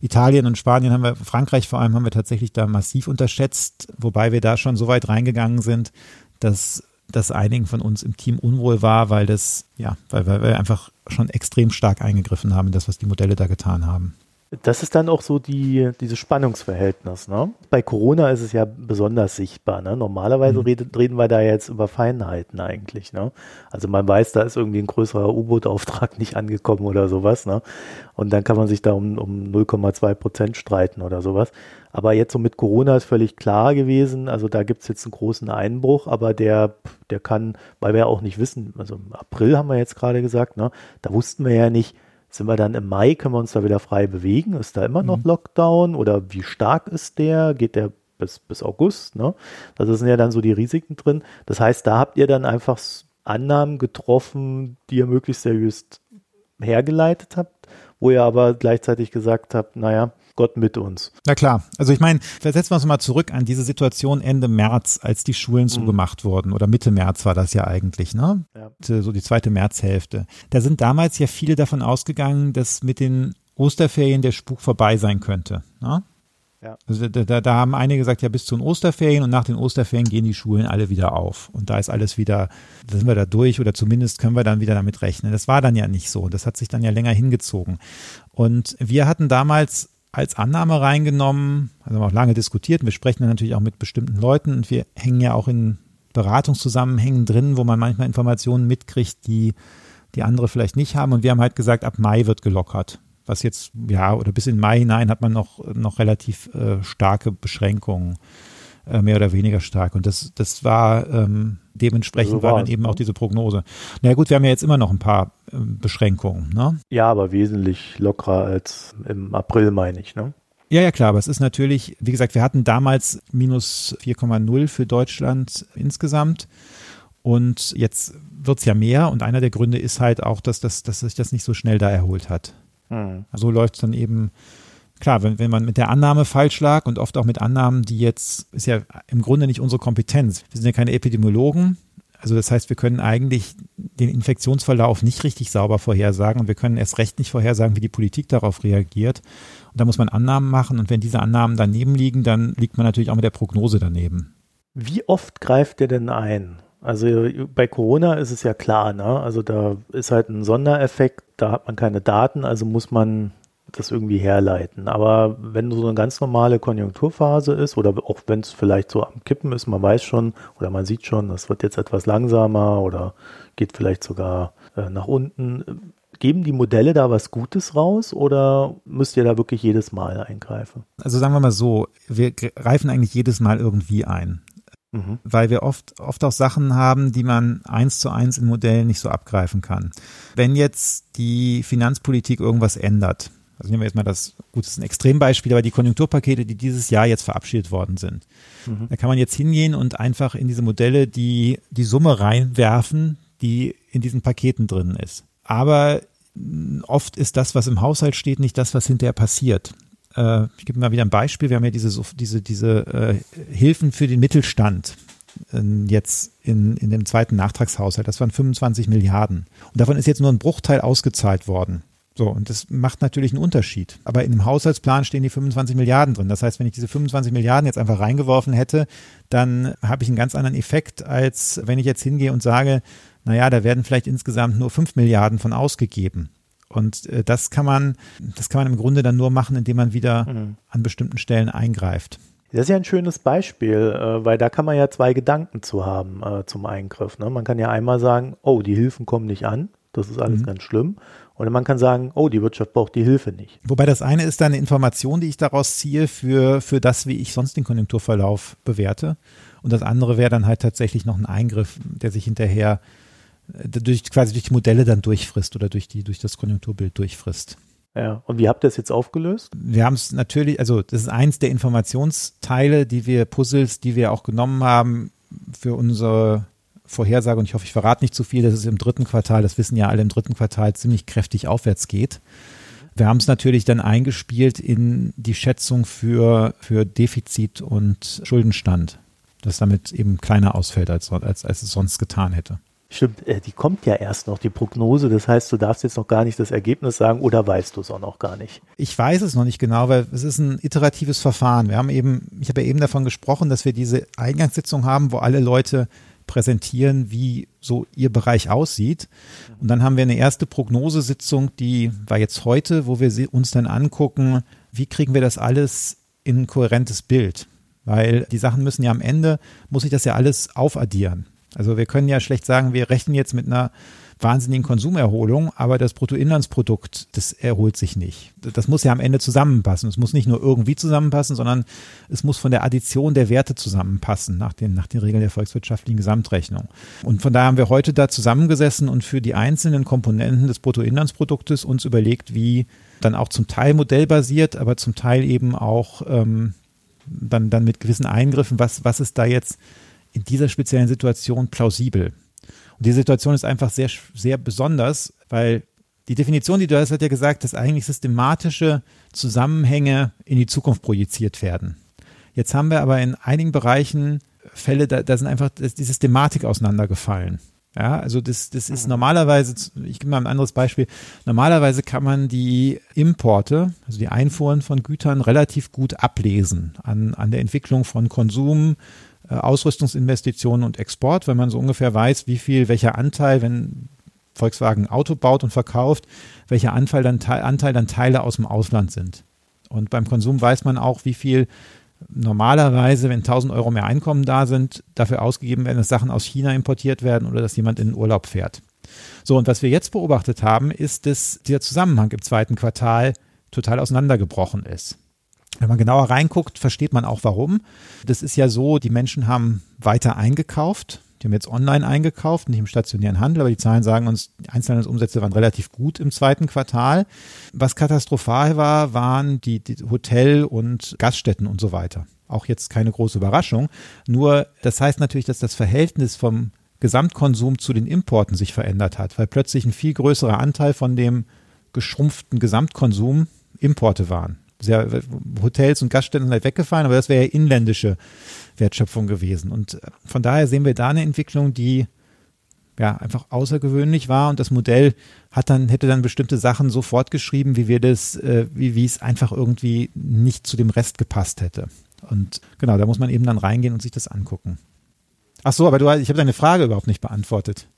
[0.00, 4.30] Italien und Spanien haben wir, Frankreich vor allem haben wir tatsächlich da massiv unterschätzt, wobei
[4.30, 5.90] wir da schon so weit reingegangen sind,
[6.38, 10.56] dass das einigen von uns im Team unwohl war, weil das, ja, weil, weil wir
[10.56, 14.14] einfach schon extrem stark eingegriffen haben das, was die Modelle da getan haben.
[14.62, 17.28] Das ist dann auch so die, dieses Spannungsverhältnis.
[17.28, 17.50] Ne?
[17.68, 19.82] Bei Corona ist es ja besonders sichtbar.
[19.82, 19.94] Ne?
[19.94, 20.64] Normalerweise mhm.
[20.64, 23.12] reden, reden wir da jetzt über Feinheiten eigentlich.
[23.12, 23.30] Ne?
[23.70, 27.44] Also man weiß, da ist irgendwie ein größerer U-Boot-Auftrag nicht angekommen oder sowas.
[27.44, 27.60] Ne?
[28.14, 31.52] Und dann kann man sich da um, um 0,2 Prozent streiten oder sowas.
[31.92, 34.30] Aber jetzt so mit Corona ist völlig klar gewesen.
[34.30, 36.74] Also da gibt es jetzt einen großen Einbruch, aber der,
[37.10, 40.22] der kann, weil wir ja auch nicht wissen, also im April haben wir jetzt gerade
[40.22, 40.70] gesagt, ne?
[41.02, 41.94] da wussten wir ja nicht,
[42.38, 44.54] sind wir dann im Mai, können wir uns da wieder frei bewegen?
[44.54, 45.24] Ist da immer noch mhm.
[45.24, 47.52] Lockdown oder wie stark ist der?
[47.52, 49.16] Geht der bis, bis August?
[49.16, 49.34] Ne?
[49.74, 51.22] Das sind ja dann so die Risiken drin.
[51.46, 52.78] Das heißt, da habt ihr dann einfach
[53.24, 55.86] Annahmen getroffen, die ihr möglichst seriös
[56.60, 57.68] hergeleitet habt,
[58.00, 61.10] wo ihr aber gleichzeitig gesagt habt, naja, Gott mit uns.
[61.26, 61.64] Na klar.
[61.78, 65.34] Also ich meine, versetzen wir uns mal zurück an diese Situation Ende März, als die
[65.34, 65.68] Schulen mhm.
[65.68, 66.52] zugemacht wurden.
[66.52, 68.44] Oder Mitte März war das ja eigentlich, ne?
[68.54, 68.70] Ja.
[69.02, 70.26] So die zweite Märzhälfte.
[70.50, 75.18] Da sind damals ja viele davon ausgegangen, dass mit den Osterferien der Spuk vorbei sein
[75.18, 75.64] könnte.
[75.80, 76.04] Ne?
[76.62, 76.78] Ja.
[76.86, 79.56] Also da, da, da haben einige gesagt, ja, bis zu den Osterferien und nach den
[79.56, 81.48] Osterferien gehen die Schulen alle wieder auf.
[81.48, 82.48] Und da ist alles wieder,
[82.86, 85.32] da sind wir da durch oder zumindest können wir dann wieder damit rechnen.
[85.32, 86.28] Das war dann ja nicht so.
[86.28, 87.78] Das hat sich dann ja länger hingezogen.
[88.30, 92.84] Und wir hatten damals als Annahme reingenommen, also haben auch lange diskutiert.
[92.84, 95.78] Wir sprechen dann natürlich auch mit bestimmten Leuten und wir hängen ja auch in
[96.12, 99.54] Beratungszusammenhängen drin, wo man manchmal Informationen mitkriegt, die
[100.14, 101.12] die andere vielleicht nicht haben.
[101.12, 104.58] Und wir haben halt gesagt, ab Mai wird gelockert was jetzt, ja, oder bis in
[104.58, 108.16] Mai hinein hat man noch, noch relativ äh, starke Beschränkungen,
[108.90, 109.94] äh, mehr oder weniger stark.
[109.94, 113.64] Und das, das war ähm, dementsprechend so war dann eben auch diese Prognose.
[114.02, 116.78] Na gut, wir haben ja jetzt immer noch ein paar äh, Beschränkungen, ne?
[116.90, 120.32] Ja, aber wesentlich lockerer als im April, meine ich, ne?
[120.70, 124.84] Ja, ja, klar, aber es ist natürlich, wie gesagt, wir hatten damals minus 4,0 für
[124.84, 126.46] Deutschland insgesamt.
[127.22, 130.82] Und jetzt wird es ja mehr und einer der Gründe ist halt auch, dass, das,
[130.82, 132.54] dass sich das nicht so schnell da erholt hat.
[132.90, 133.24] Mhm.
[133.32, 134.30] So läuft es dann eben,
[135.00, 137.98] klar, wenn, wenn man mit der Annahme falsch lag und oft auch mit Annahmen, die
[137.98, 140.44] jetzt, ist ja im Grunde nicht unsere Kompetenz.
[140.50, 141.76] Wir sind ja keine Epidemiologen.
[142.20, 146.76] Also das heißt, wir können eigentlich den Infektionsverlauf nicht richtig sauber vorhersagen und wir können
[146.76, 149.22] erst recht nicht vorhersagen, wie die Politik darauf reagiert.
[149.72, 152.86] Und da muss man Annahmen machen und wenn diese Annahmen daneben liegen, dann liegt man
[152.86, 154.34] natürlich auch mit der Prognose daneben.
[154.74, 156.58] Wie oft greift der denn ein?
[156.80, 159.20] Also bei Corona ist es ja klar, ne?
[159.20, 163.32] Also da ist halt ein Sondereffekt, da hat man keine Daten, also muss man
[163.72, 164.88] das irgendwie herleiten.
[164.88, 169.22] Aber wenn so eine ganz normale Konjunkturphase ist oder auch wenn es vielleicht so am
[169.24, 173.14] Kippen ist, man weiß schon oder man sieht schon, das wird jetzt etwas langsamer oder
[173.56, 175.92] geht vielleicht sogar äh, nach unten.
[176.18, 180.84] Geben die Modelle da was Gutes raus oder müsst ihr da wirklich jedes Mal eingreifen?
[181.00, 184.42] Also sagen wir mal so, wir greifen eigentlich jedes Mal irgendwie ein.
[184.90, 185.18] Mhm.
[185.22, 189.00] Weil wir oft, oft auch Sachen haben, die man eins zu eins in Modellen nicht
[189.00, 189.90] so abgreifen kann.
[190.34, 194.78] Wenn jetzt die Finanzpolitik irgendwas ändert, also nehmen wir jetzt mal das, gut, das ist
[194.78, 198.26] ein Extrembeispiel, aber die Konjunkturpakete, die dieses Jahr jetzt verabschiedet worden sind,
[198.66, 198.88] mhm.
[198.88, 203.74] da kann man jetzt hingehen und einfach in diese Modelle die, die Summe reinwerfen, die
[203.90, 205.24] in diesen Paketen drin ist.
[205.44, 206.00] Aber
[206.82, 209.74] oft ist das, was im Haushalt steht, nicht das, was hinterher passiert
[210.16, 213.14] äh, ich gebe mal wieder ein Beispiel, wir haben ja diese, diese, diese äh,
[213.54, 214.96] Hilfen für den Mittelstand
[215.52, 218.08] äh, jetzt in, in dem zweiten Nachtragshaushalt.
[218.08, 219.46] Das waren 25 Milliarden.
[219.72, 221.82] Und davon ist jetzt nur ein Bruchteil ausgezahlt worden.
[222.18, 224.00] So, und das macht natürlich einen Unterschied.
[224.02, 226.28] Aber in dem Haushaltsplan stehen die 25 Milliarden drin.
[226.28, 228.88] Das heißt, wenn ich diese 25 Milliarden jetzt einfach reingeworfen hätte,
[229.30, 232.82] dann habe ich einen ganz anderen Effekt, als wenn ich jetzt hingehe und sage,
[233.24, 236.30] naja, da werden vielleicht insgesamt nur 5 Milliarden von ausgegeben.
[236.68, 237.94] Und äh, das kann man,
[238.34, 240.56] das kann man im Grunde dann nur machen, indem man wieder mhm.
[240.70, 242.18] an bestimmten Stellen eingreift.
[242.50, 245.86] Das ist ja ein schönes Beispiel, äh, weil da kann man ja zwei Gedanken zu
[245.86, 247.20] haben äh, zum Eingriff.
[247.20, 247.30] Ne?
[247.30, 250.46] Man kann ja einmal sagen, oh, die Hilfen kommen nicht an, das ist alles mhm.
[250.46, 250.96] ganz schlimm.
[251.38, 253.60] Oder man kann sagen, oh, die Wirtschaft braucht die Hilfe nicht.
[253.62, 257.16] Wobei das eine ist dann eine Information, die ich daraus ziehe für, für das, wie
[257.16, 259.16] ich sonst den Konjunkturverlauf bewerte.
[259.62, 262.80] Und das andere wäre dann halt tatsächlich noch ein Eingriff, der sich hinterher
[263.46, 267.56] durch quasi durch die Modelle dann durchfrisst oder durch die durch das Konjunkturbild durchfrisst.
[267.94, 269.52] Ja, und wie habt ihr das jetzt aufgelöst?
[269.56, 274.12] Wir haben es natürlich, also das ist eins der Informationsteile, die wir Puzzles, die wir
[274.12, 275.12] auch genommen haben
[275.58, 276.46] für unsere
[276.88, 279.58] Vorhersage und ich hoffe, ich verrate nicht zu viel, dass es im dritten Quartal, das
[279.58, 282.20] wissen ja alle im dritten Quartal ziemlich kräftig aufwärts geht.
[282.96, 288.98] Wir haben es natürlich dann eingespielt in die Schätzung für, für Defizit und Schuldenstand,
[289.42, 292.58] das damit eben kleiner ausfällt, als, als, als es sonst getan hätte.
[292.90, 295.10] Stimmt, äh, die kommt ja erst noch, die Prognose.
[295.10, 297.90] Das heißt, du darfst jetzt noch gar nicht das Ergebnis sagen oder weißt du es
[297.90, 298.62] auch noch gar nicht?
[298.78, 301.68] Ich weiß es noch nicht genau, weil es ist ein iteratives Verfahren.
[301.68, 305.18] Wir haben eben, ich habe ja eben davon gesprochen, dass wir diese Eingangssitzung haben, wo
[305.18, 305.86] alle Leute
[306.28, 309.08] präsentieren, wie so ihr Bereich aussieht.
[309.58, 313.66] Und dann haben wir eine erste Prognosesitzung, die war jetzt heute, wo wir uns dann
[313.66, 317.48] angucken, wie kriegen wir das alles in ein kohärentes Bild?
[317.84, 321.26] Weil die Sachen müssen ja am Ende, muss ich das ja alles aufaddieren.
[321.54, 323.72] Also wir können ja schlecht sagen, wir rechnen jetzt mit einer
[324.20, 328.32] wahnsinnigen Konsumerholung, aber das Bruttoinlandsprodukt, das erholt sich nicht.
[328.40, 329.88] Das muss ja am Ende zusammenpassen.
[329.88, 331.64] Es muss nicht nur irgendwie zusammenpassen, sondern
[332.08, 335.96] es muss von der Addition der Werte zusammenpassen nach den, nach den Regeln der volkswirtschaftlichen
[335.96, 336.68] Gesamtrechnung.
[337.04, 341.64] Und von daher haben wir heute da zusammengesessen und für die einzelnen Komponenten des Bruttoinlandsproduktes
[341.64, 342.66] uns überlegt, wie
[343.00, 346.54] dann auch zum Teil modellbasiert, aber zum Teil eben auch ähm,
[347.06, 349.58] dann, dann mit gewissen Eingriffen, was, was ist da jetzt
[350.12, 352.12] in dieser speziellen Situation plausibel.
[352.78, 355.62] Und die Situation ist einfach sehr, sehr besonders, weil
[356.08, 360.80] Die Definition, die du hast, hat ja gesagt, dass eigentlich systematische Zusammenhänge in die Zukunft
[360.80, 361.76] projiziert werden.
[362.32, 364.20] Jetzt haben wir aber in einigen Bereichen
[364.54, 367.40] Fälle, da, da sind einfach die Systematik auseinandergefallen.
[367.76, 368.90] Ja, also das, das ist mhm.
[368.90, 370.86] normalerweise, ich gebe mal ein anderes Beispiel,
[371.26, 377.30] normalerweise kann man die Importe, also die Einfuhren von Gütern relativ gut ablesen an, an
[377.30, 378.76] der Entwicklung von Konsum,
[379.28, 383.88] Ausrüstungsinvestitionen und Export, weil man so ungefähr weiß, wie viel, welcher Anteil, wenn
[384.34, 386.06] Volkswagen Auto baut und verkauft,
[386.46, 389.24] welcher Anteil dann, Anteil dann Teile aus dem Ausland sind.
[389.68, 391.48] Und beim Konsum weiß man auch, wie viel
[392.08, 396.52] normalerweise, wenn 1000 Euro mehr Einkommen da sind, dafür ausgegeben werden, dass Sachen aus China
[396.54, 398.62] importiert werden oder dass jemand in den Urlaub fährt.
[399.24, 403.12] So, und was wir jetzt beobachtet haben, ist, dass dieser Zusammenhang im zweiten Quartal
[403.50, 404.96] total auseinandergebrochen ist.
[405.58, 407.60] Wenn man genauer reinguckt, versteht man auch warum.
[408.06, 412.60] Das ist ja so, die Menschen haben weiter eingekauft, die haben jetzt online eingekauft, nicht
[412.60, 416.46] im stationären Handel, aber die Zahlen sagen uns, die Einzelhandelsumsätze waren relativ gut im zweiten
[416.46, 417.06] Quartal.
[417.52, 422.06] Was katastrophal war, waren die, die Hotel- und Gaststätten und so weiter.
[422.28, 423.68] Auch jetzt keine große Überraschung.
[424.06, 429.18] Nur, das heißt natürlich, dass das Verhältnis vom Gesamtkonsum zu den Importen sich verändert hat,
[429.18, 431.24] weil plötzlich ein viel größerer Anteil von dem
[431.72, 433.26] geschrumpften Gesamtkonsum
[433.58, 434.38] Importe waren.
[434.60, 435.02] Sehr,
[435.40, 437.96] Hotels und Gaststätten sind halt weggefallen, aber das wäre ja inländische
[438.56, 439.52] Wertschöpfung gewesen.
[439.52, 441.86] Und äh, von daher sehen wir da eine Entwicklung, die
[442.78, 444.94] ja einfach außergewöhnlich war und das Modell
[445.30, 449.02] hat dann hätte dann bestimmte Sachen so fortgeschrieben, wie wir das, äh, wie wie es
[449.02, 451.68] einfach irgendwie nicht zu dem Rest gepasst hätte.
[452.08, 454.58] Und genau, da muss man eben dann reingehen und sich das angucken.
[455.44, 457.68] Ach so, aber du, ich habe deine Frage überhaupt nicht beantwortet.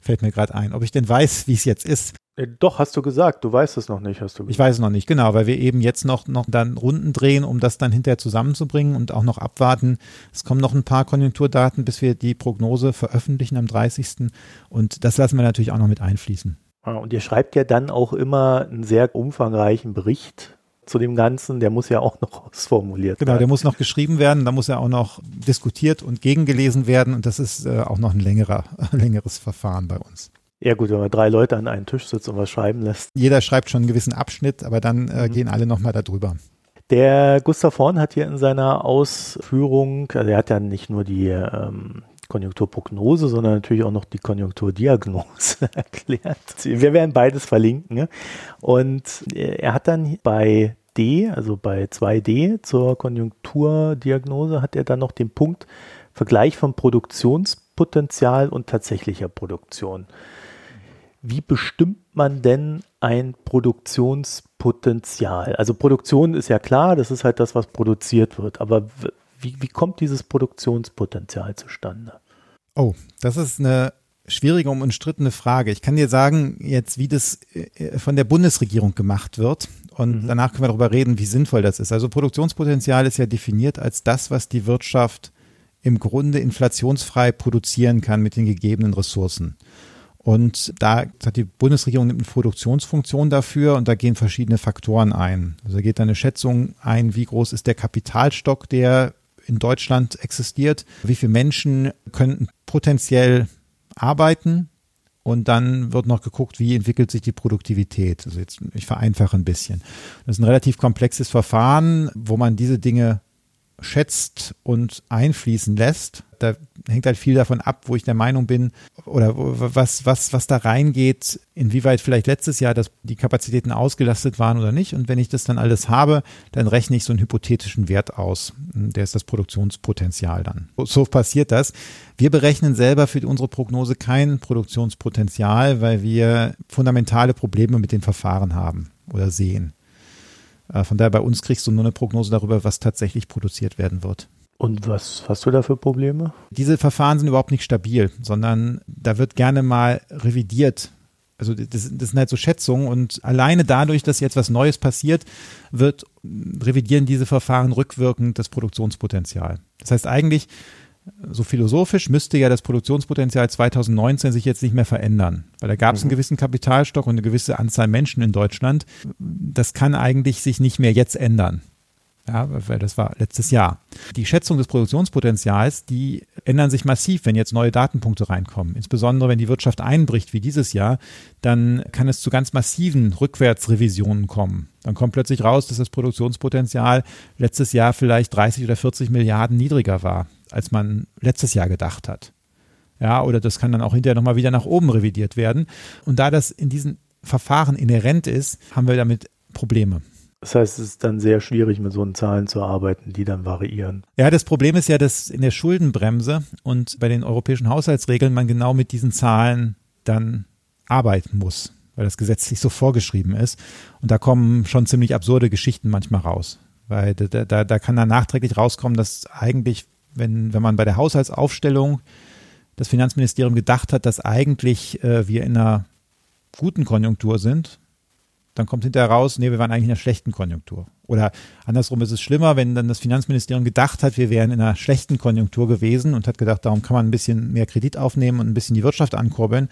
[0.00, 2.14] Fällt mir gerade ein, ob ich denn weiß, wie es jetzt ist.
[2.40, 3.44] Äh, doch, hast du gesagt.
[3.44, 4.50] Du weißt es noch nicht, hast du gesagt.
[4.50, 7.44] Ich weiß es noch nicht, genau, weil wir eben jetzt noch, noch dann Runden drehen,
[7.44, 9.98] um das dann hinterher zusammenzubringen und auch noch abwarten.
[10.32, 14.30] Es kommen noch ein paar Konjunkturdaten, bis wir die Prognose veröffentlichen am 30.
[14.70, 16.56] Und das lassen wir natürlich auch noch mit einfließen.
[16.82, 21.60] Ah, und ihr schreibt ja dann auch immer einen sehr umfangreichen Bericht zu dem Ganzen,
[21.60, 23.36] der muss ja auch noch ausformuliert genau, werden.
[23.36, 27.12] Genau, der muss noch geschrieben werden, da muss ja auch noch diskutiert und gegengelesen werden
[27.12, 30.32] und das ist äh, auch noch ein längerer, längeres Verfahren bei uns.
[30.60, 33.10] Ja gut, wenn man drei Leute an einen Tisch sitzt und was schreiben lässt.
[33.14, 35.32] Jeder schreibt schon einen gewissen Abschnitt, aber dann äh, mhm.
[35.32, 36.36] gehen alle nochmal darüber.
[36.90, 41.28] Der Gustav Horn hat hier in seiner Ausführung, also er hat ja nicht nur die
[41.28, 46.64] ähm, Konjunkturprognose, sondern natürlich auch noch die Konjunkturdiagnose erklärt.
[46.64, 47.96] Wir werden beides verlinken.
[47.96, 48.08] Ne?
[48.60, 55.12] Und er hat dann bei D, also bei 2D zur Konjunkturdiagnose, hat er dann noch
[55.12, 55.66] den Punkt
[56.12, 60.06] Vergleich von Produktionspotenzial und tatsächlicher Produktion.
[61.22, 65.56] Wie bestimmt man denn ein Produktionspotenzial?
[65.56, 68.60] Also Produktion ist ja klar, das ist halt das, was produziert wird.
[68.60, 68.88] Aber
[69.38, 72.20] wie, wie kommt dieses Produktionspotenzial zustande?
[72.74, 73.92] Oh, das ist eine
[74.26, 75.72] schwierige und umstrittene Frage.
[75.72, 79.68] Ich kann dir sagen, jetzt, wie das äh, von der Bundesregierung gemacht wird.
[79.90, 80.28] Und mhm.
[80.28, 81.92] danach können wir darüber reden, wie sinnvoll das ist.
[81.92, 85.32] Also Produktionspotenzial ist ja definiert als das, was die Wirtschaft
[85.82, 89.56] im Grunde inflationsfrei produzieren kann mit den gegebenen Ressourcen.
[90.22, 95.56] Und da hat die Bundesregierung eine Produktionsfunktion dafür und da gehen verschiedene Faktoren ein.
[95.64, 99.14] Also da geht eine Schätzung ein, wie groß ist der Kapitalstock, der
[99.46, 103.48] in Deutschland existiert, wie viele Menschen könnten potenziell
[103.96, 104.68] arbeiten
[105.22, 108.26] und dann wird noch geguckt, wie entwickelt sich die Produktivität.
[108.26, 109.80] Also jetzt, ich vereinfache ein bisschen.
[110.26, 113.22] Das ist ein relativ komplexes Verfahren, wo man diese Dinge
[113.80, 116.24] schätzt und einfließen lässt.
[116.38, 116.54] Da
[116.88, 118.72] hängt halt viel davon ab, wo ich der Meinung bin
[119.04, 124.56] oder was, was, was da reingeht, inwieweit vielleicht letztes Jahr das, die Kapazitäten ausgelastet waren
[124.56, 124.94] oder nicht.
[124.94, 128.54] Und wenn ich das dann alles habe, dann rechne ich so einen hypothetischen Wert aus.
[128.72, 130.70] Der ist das Produktionspotenzial dann.
[130.84, 131.74] So passiert das.
[132.16, 138.54] Wir berechnen selber für unsere Prognose kein Produktionspotenzial, weil wir fundamentale Probleme mit den Verfahren
[138.54, 139.74] haben oder sehen.
[140.72, 144.02] Äh, von daher bei uns kriegst du nur eine Prognose darüber, was tatsächlich produziert werden
[144.02, 144.28] wird.
[144.56, 146.34] Und was hast du da für Probleme?
[146.50, 150.90] Diese Verfahren sind überhaupt nicht stabil, sondern da wird gerne mal revidiert.
[151.38, 155.24] Also das, das sind halt so Schätzungen und alleine dadurch, dass jetzt was Neues passiert,
[155.70, 159.60] wird revidieren diese Verfahren rückwirkend das Produktionspotenzial.
[159.78, 160.48] Das heißt eigentlich,
[161.30, 165.94] so philosophisch müsste ja das Produktionspotenzial 2019 sich jetzt nicht mehr verändern, weil da gab
[165.94, 166.06] es mhm.
[166.06, 168.86] einen gewissen Kapitalstock und eine gewisse Anzahl Menschen in Deutschland.
[169.18, 171.62] Das kann eigentlich sich nicht mehr jetzt ändern.
[172.28, 173.80] Ja, weil das war letztes Jahr.
[174.14, 178.76] Die Schätzung des Produktionspotenzials, die ändern sich massiv, wenn jetzt neue Datenpunkte reinkommen.
[178.76, 180.98] Insbesondere wenn die Wirtschaft einbricht wie dieses Jahr,
[181.40, 184.68] dann kann es zu ganz massiven Rückwärtsrevisionen kommen.
[184.82, 187.02] Dann kommt plötzlich raus, dass das Produktionspotenzial
[187.36, 192.32] letztes Jahr vielleicht 30 oder 40 Milliarden niedriger war als man letztes Jahr gedacht hat.
[192.98, 195.66] Ja, oder das kann dann auch hinterher nochmal wieder nach oben revidiert werden.
[196.04, 200.02] Und da das in diesen Verfahren inhärent ist, haben wir damit Probleme.
[200.40, 204.04] Das heißt, es ist dann sehr schwierig, mit so Zahlen zu arbeiten, die dann variieren.
[204.16, 208.46] Ja, das Problem ist ja, dass in der Schuldenbremse und bei den europäischen Haushaltsregeln man
[208.46, 210.46] genau mit diesen Zahlen dann
[210.88, 213.58] arbeiten muss, weil das gesetzlich so vorgeschrieben ist.
[214.00, 216.58] Und da kommen schon ziemlich absurde Geschichten manchmal raus.
[216.88, 220.96] Weil da, da, da kann dann nachträglich rauskommen, dass eigentlich, wenn, wenn man bei der
[220.96, 222.00] Haushaltsaufstellung
[222.76, 225.84] das Finanzministerium gedacht hat, dass eigentlich äh, wir in einer
[226.56, 227.78] guten Konjunktur sind,
[228.54, 230.86] dann kommt hinterher raus, nee, wir waren eigentlich in einer schlechten Konjunktur.
[231.06, 231.32] Oder
[231.64, 235.18] andersrum ist es schlimmer, wenn dann das Finanzministerium gedacht hat, wir wären in einer schlechten
[235.18, 238.54] Konjunktur gewesen und hat gedacht, darum kann man ein bisschen mehr Kredit aufnehmen und ein
[238.54, 239.68] bisschen die Wirtschaft ankurbeln.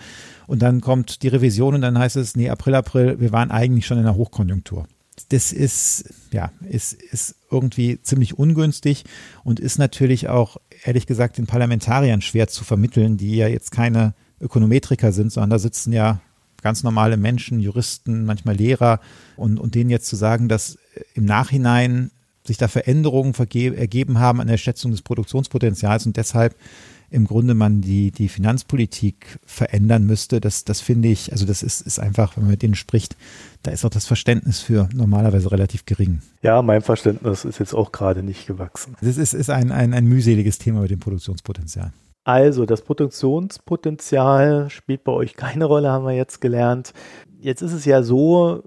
[0.46, 3.86] Und dann kommt die Revision und dann heißt es, nee, April, April, wir waren eigentlich
[3.86, 4.86] schon in einer Hochkonjunktur.
[5.28, 9.04] Das ist, ja, ist, ist irgendwie ziemlich ungünstig
[9.44, 14.14] und ist natürlich auch, ehrlich gesagt, den Parlamentariern schwer zu vermitteln, die ja jetzt keine
[14.40, 16.20] Ökonometriker sind, sondern da sitzen ja
[16.62, 19.00] ganz normale Menschen, Juristen, manchmal Lehrer
[19.36, 20.78] und, und denen jetzt zu sagen, dass
[21.14, 22.10] im Nachhinein
[22.44, 26.56] sich da Veränderungen ergeben haben an der Schätzung des Produktionspotenzials und deshalb
[27.10, 31.80] im Grunde man die, die Finanzpolitik verändern müsste, das, das finde ich, also das ist,
[31.80, 33.16] ist einfach, wenn man mit denen spricht,
[33.62, 36.20] da ist auch das Verständnis für normalerweise relativ gering.
[36.42, 38.94] Ja, mein Verständnis ist jetzt auch gerade nicht gewachsen.
[39.00, 41.92] Das ist, ist ein, ein, ein mühseliges Thema mit dem Produktionspotenzial.
[42.24, 46.92] Also, das Produktionspotenzial spielt bei euch keine Rolle, haben wir jetzt gelernt.
[47.40, 48.62] Jetzt ist es ja so,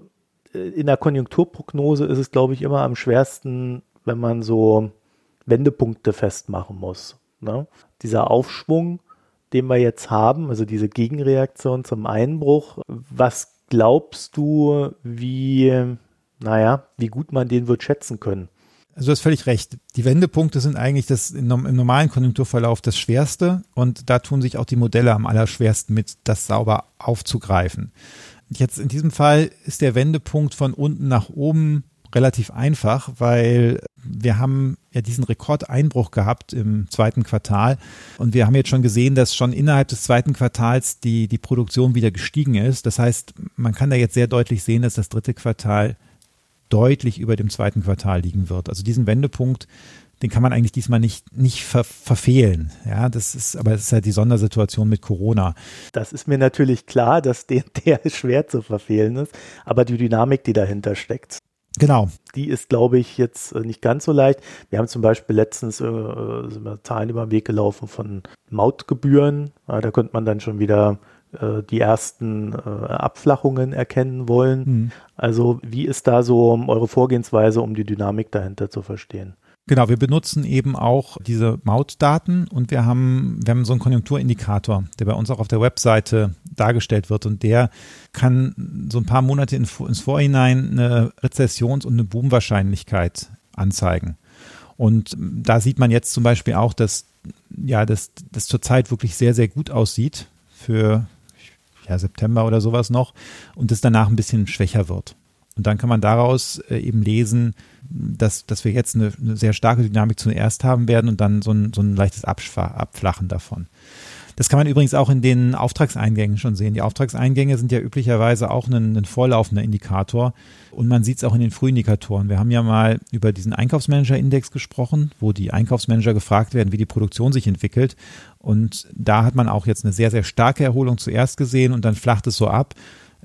[0.52, 4.90] äh, in der Konjunkturprognose ist es, glaube ich, immer am schwersten, wenn man so
[5.46, 7.21] Wendepunkte festmachen muss.
[7.42, 7.66] Ne?
[8.02, 9.00] Dieser Aufschwung,
[9.52, 15.96] den wir jetzt haben, also diese Gegenreaktion zum Einbruch, was glaubst du, wie,
[16.40, 18.48] naja, wie gut man den wird schätzen können?
[18.94, 19.78] Also du hast völlig recht.
[19.96, 24.66] Die Wendepunkte sind eigentlich das im normalen Konjunkturverlauf das Schwerste und da tun sich auch
[24.66, 27.92] die Modelle am allerschwersten mit, das sauber aufzugreifen.
[28.50, 34.38] Jetzt in diesem Fall ist der Wendepunkt von unten nach oben relativ einfach, weil wir
[34.38, 37.78] haben ja diesen Rekordeinbruch gehabt im zweiten Quartal
[38.18, 41.94] und wir haben jetzt schon gesehen, dass schon innerhalb des zweiten Quartals die, die Produktion
[41.94, 42.86] wieder gestiegen ist.
[42.86, 45.96] Das heißt, man kann da jetzt sehr deutlich sehen, dass das dritte Quartal
[46.68, 48.68] deutlich über dem zweiten Quartal liegen wird.
[48.68, 49.68] Also diesen Wendepunkt,
[50.22, 52.70] den kann man eigentlich diesmal nicht, nicht ver verfehlen.
[52.86, 55.54] Ja, das ist, aber es ist halt die Sondersituation mit Corona.
[55.92, 59.32] Das ist mir natürlich klar, dass der, der schwer zu verfehlen ist,
[59.64, 61.41] aber die Dynamik, die dahinter steckt.
[61.78, 62.08] Genau.
[62.34, 64.40] Die ist, glaube ich, jetzt äh, nicht ganz so leicht.
[64.70, 69.50] Wir haben zum Beispiel letztens äh, sind wir Zahlen über den Weg gelaufen von Mautgebühren.
[69.68, 70.98] Ja, da könnte man dann schon wieder
[71.32, 74.64] äh, die ersten äh, Abflachungen erkennen wollen.
[74.64, 74.90] Mhm.
[75.16, 79.34] Also wie ist da so eure Vorgehensweise, um die Dynamik dahinter zu verstehen?
[79.72, 84.84] Genau, wir benutzen eben auch diese Mautdaten und wir haben, wir haben so einen Konjunkturindikator,
[84.98, 87.70] der bei uns auch auf der Webseite dargestellt wird und der
[88.12, 94.18] kann so ein paar Monate ins Vorhinein eine Rezessions- und eine Boomwahrscheinlichkeit anzeigen.
[94.76, 97.06] Und da sieht man jetzt zum Beispiel auch, dass
[97.56, 101.06] ja, das, das zurzeit wirklich sehr, sehr gut aussieht für
[101.88, 103.14] ja, September oder sowas noch
[103.54, 105.16] und es danach ein bisschen schwächer wird.
[105.56, 109.52] Und dann kann man daraus äh, eben lesen, dass, dass wir jetzt eine, eine, sehr
[109.52, 113.66] starke Dynamik zuerst haben werden und dann so ein, so ein leichtes Abflachen davon.
[114.36, 116.72] Das kann man übrigens auch in den Auftragseingängen schon sehen.
[116.72, 120.32] Die Auftragseingänge sind ja üblicherweise auch ein, ein vorlaufender Indikator
[120.70, 122.30] und man sieht es auch in den Frühindikatoren.
[122.30, 126.86] Wir haben ja mal über diesen Einkaufsmanager-Index gesprochen, wo die Einkaufsmanager gefragt werden, wie die
[126.86, 127.94] Produktion sich entwickelt.
[128.38, 131.94] Und da hat man auch jetzt eine sehr, sehr starke Erholung zuerst gesehen und dann
[131.94, 132.74] flacht es so ab.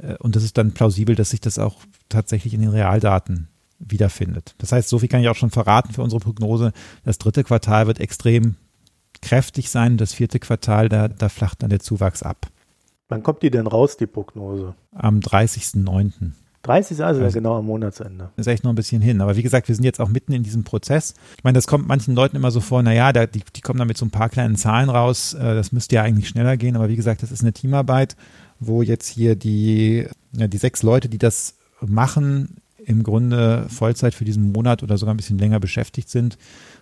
[0.01, 1.75] Äh, und das ist dann plausibel, dass sich das auch
[2.09, 3.47] tatsächlich in den Realdaten
[3.79, 4.55] wiederfindet.
[4.57, 6.71] Das heißt, so viel kann ich auch schon verraten für unsere Prognose.
[7.03, 8.55] Das dritte Quartal wird extrem
[9.21, 9.97] kräftig sein.
[9.97, 12.47] Das vierte Quartal, da, da flacht dann der Zuwachs ab.
[13.09, 14.73] Wann kommt die denn raus, die Prognose?
[14.93, 16.31] Am 30.09.
[16.63, 18.29] 30 also, also genau am Monatsende.
[18.35, 19.21] Ist echt noch ein bisschen hin.
[19.21, 21.13] Aber wie gesagt, wir sind jetzt auch mitten in diesem Prozess.
[21.37, 23.85] Ich meine, das kommt manchen Leuten immer so vor, naja, da, die, die kommen da
[23.85, 25.33] mit so ein paar kleinen Zahlen raus.
[25.33, 26.75] Äh, das müsste ja eigentlich schneller gehen.
[26.75, 28.17] Aber wie gesagt, das ist eine Teamarbeit,
[28.59, 34.25] wo jetzt hier die, ja, die sechs Leute, die das machen, im Grunde Vollzeit für
[34.25, 36.37] diesen Monat oder sogar ein bisschen länger beschäftigt sind.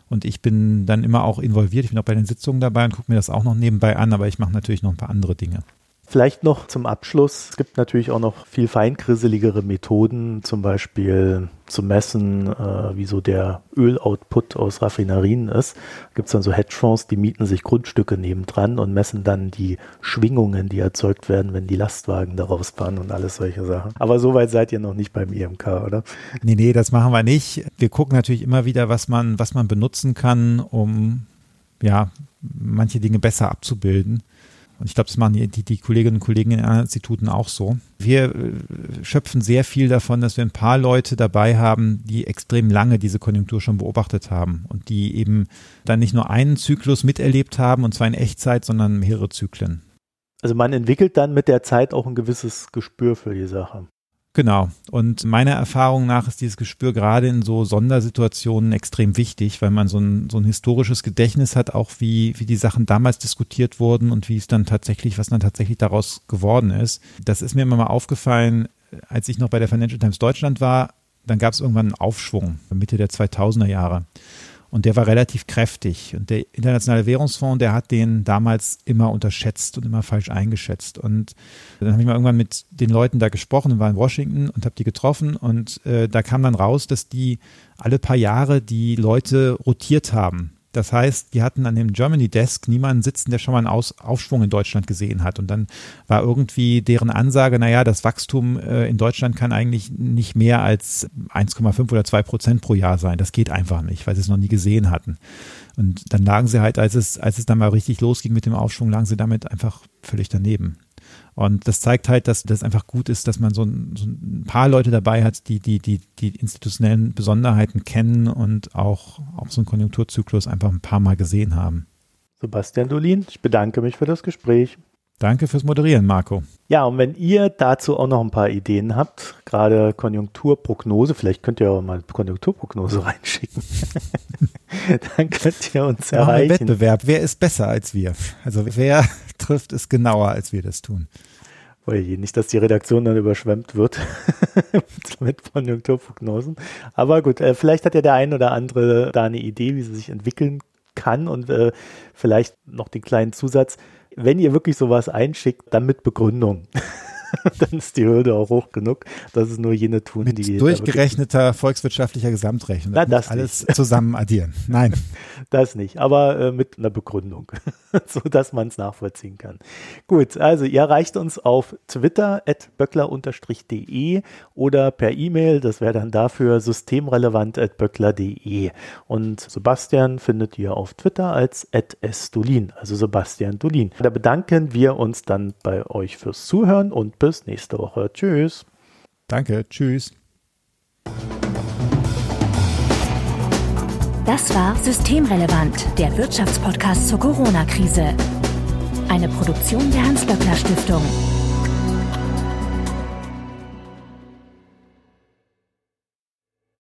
[0.08, 1.86] Und ich bin dann immer auch involviert.
[1.86, 4.14] Ich bin auch bei den Sitzungen dabei und gucke mir das auch noch nebenbei an,
[4.14, 5.64] aber ich mache natürlich noch ein paar andere Dinge.
[6.08, 7.50] Vielleicht noch zum Abschluss.
[7.50, 13.22] Es gibt natürlich auch noch viel feinkrisseligere Methoden, zum Beispiel zu messen, äh, wie so
[13.22, 15.76] der Öloutput aus Raffinerien ist.
[16.14, 20.70] Gibt es dann so Hedgefonds, die mieten sich Grundstücke nebendran und messen dann die Schwingungen,
[20.70, 23.92] die erzeugt werden, wenn die Lastwagen daraus fahren und alles solche Sachen.
[23.98, 26.04] Aber soweit seid ihr noch nicht beim IMK, oder?
[26.44, 27.66] Nee, nee, das machen wir nicht.
[27.78, 31.26] Wir gucken natürlich immer wieder, was man, was man benutzen kann, um
[31.82, 34.22] ja, manche Dinge besser abzubilden.
[34.80, 37.48] Und ich glaube, das machen die, die, die, Kolleginnen und Kollegen in anderen Instituten auch
[37.48, 37.78] so.
[37.98, 38.52] Wir äh,
[39.04, 43.20] schöpfen sehr viel davon, dass wir ein paar Leute dabei haben, die extrem lange diese
[43.20, 45.48] Konjunktur schon beobachtet haben und die eben
[45.86, 49.82] dann nicht nur einen Zyklus miterlebt haben, und zwar in Echtzeit, sondern mehrere Zyklen.
[50.42, 53.88] Also man entwickelt dann mit der Zeit auch ein gewisses Gespür für die Sache.
[54.36, 54.70] Genau.
[54.92, 59.88] Und meiner Erfahrung nach ist dieses Gespür gerade in so Sondersituationen extrem wichtig, weil man
[59.88, 64.12] so ein, so ein historisches Gedächtnis hat, auch wie, wie die Sachen damals diskutiert wurden
[64.12, 67.02] und wie es dann tatsächlich, was dann tatsächlich daraus geworden ist.
[67.24, 68.68] Das ist mir immer mal aufgefallen,
[69.08, 70.94] als ich noch bei der Financial Times Deutschland war,
[71.26, 74.04] dann gab es irgendwann einen Aufschwung, Mitte der 2000er Jahre.
[74.76, 76.18] Und der war relativ kräftig.
[76.18, 80.98] Und der Internationale Währungsfonds, der hat den damals immer unterschätzt und immer falsch eingeschätzt.
[80.98, 81.34] Und
[81.80, 84.66] dann habe ich mal irgendwann mit den Leuten da gesprochen und war in Washington und
[84.66, 85.38] habe die getroffen.
[85.38, 87.40] Und äh, da kam dann raus, dass die
[87.78, 90.55] alle paar Jahre die Leute rotiert haben.
[90.76, 93.98] Das heißt, die hatten an dem Germany Desk niemanden sitzen, der schon mal einen Aus
[94.00, 95.40] Aufschwung in Deutschland gesehen hat.
[95.40, 95.68] Und dann
[96.08, 101.10] war irgendwie deren Ansage, naja, das Wachstum äh, in Deutschland kann eigentlich nicht mehr als
[101.30, 103.18] 1,5 oder 2 Prozent pro Jahr sein.
[103.18, 105.18] Das geht einfach nicht, weil sie es noch nie gesehen hatten.
[105.78, 108.54] Und dann lagen sie halt, als es, als es dann mal richtig losging mit dem
[108.54, 110.78] Aufschwung, lagen sie damit einfach völlig daneben.
[111.36, 114.46] Und das zeigt halt, dass das einfach gut ist, dass man so ein, so ein
[114.48, 119.60] paar Leute dabei hat, die, die, die, die institutionellen Besonderheiten kennen und auch, auch so
[119.60, 121.88] einen Konjunkturzyklus einfach ein paar Mal gesehen haben.
[122.40, 124.78] Sebastian Dolin, ich bedanke mich für das Gespräch.
[125.20, 126.44] Danke fürs Moderieren, Marco.
[126.68, 131.62] Ja, und wenn ihr dazu auch noch ein paar Ideen habt, gerade Konjunkturprognose, vielleicht könnt
[131.62, 133.64] ihr auch mal Konjunkturprognose reinschicken,
[135.18, 136.50] dann könnt ihr uns Machen erreichen.
[136.50, 138.14] Wettbewerb, wer ist besser als wir?
[138.44, 139.06] Also wer
[139.38, 141.08] trifft es genauer, als wir das tun?
[141.88, 144.00] Oje, nicht, dass die Redaktion dann überschwemmt wird
[145.20, 146.58] mit Konjunkturprognosen.
[146.94, 149.96] Aber gut, äh, vielleicht hat ja der ein oder andere da eine Idee, wie sie
[149.96, 150.60] sich entwickeln
[150.96, 151.72] kann und äh,
[152.14, 153.78] vielleicht noch den kleinen Zusatz
[154.16, 156.64] wenn ihr wirklich sowas einschickt, dann mit Begründung.
[157.60, 160.58] dann ist die Hürde auch hoch genug, dass es nur jene tun, Mit die.
[160.58, 162.94] Durchgerechneter volkswirtschaftlicher Gesamtrechnung.
[162.96, 163.76] Na, das alles nicht.
[163.76, 164.54] zusammen addieren.
[164.68, 164.94] Nein.
[165.50, 167.52] Das nicht, aber äh, mit einer Begründung,
[168.08, 169.60] so dass man es nachvollziehen kann.
[170.08, 174.22] Gut, also ihr erreicht uns auf Twitter at böckler-de
[174.56, 178.72] oder per E-Mail, das wäre dann dafür systemrelevant at böckler.de.
[179.08, 183.92] Und Sebastian findet ihr auf Twitter als at sdolin, also Sebastian Dolin.
[184.00, 188.12] Da bedanken wir uns dann bei euch fürs Zuhören und bis nächste Woche.
[188.14, 188.66] Tschüss.
[189.28, 190.12] Danke, tschüss.
[194.26, 198.14] Das war Systemrelevant, der Wirtschaftspodcast zur Corona-Krise.
[199.10, 201.02] Eine Produktion der Hans-Böckler-Stiftung.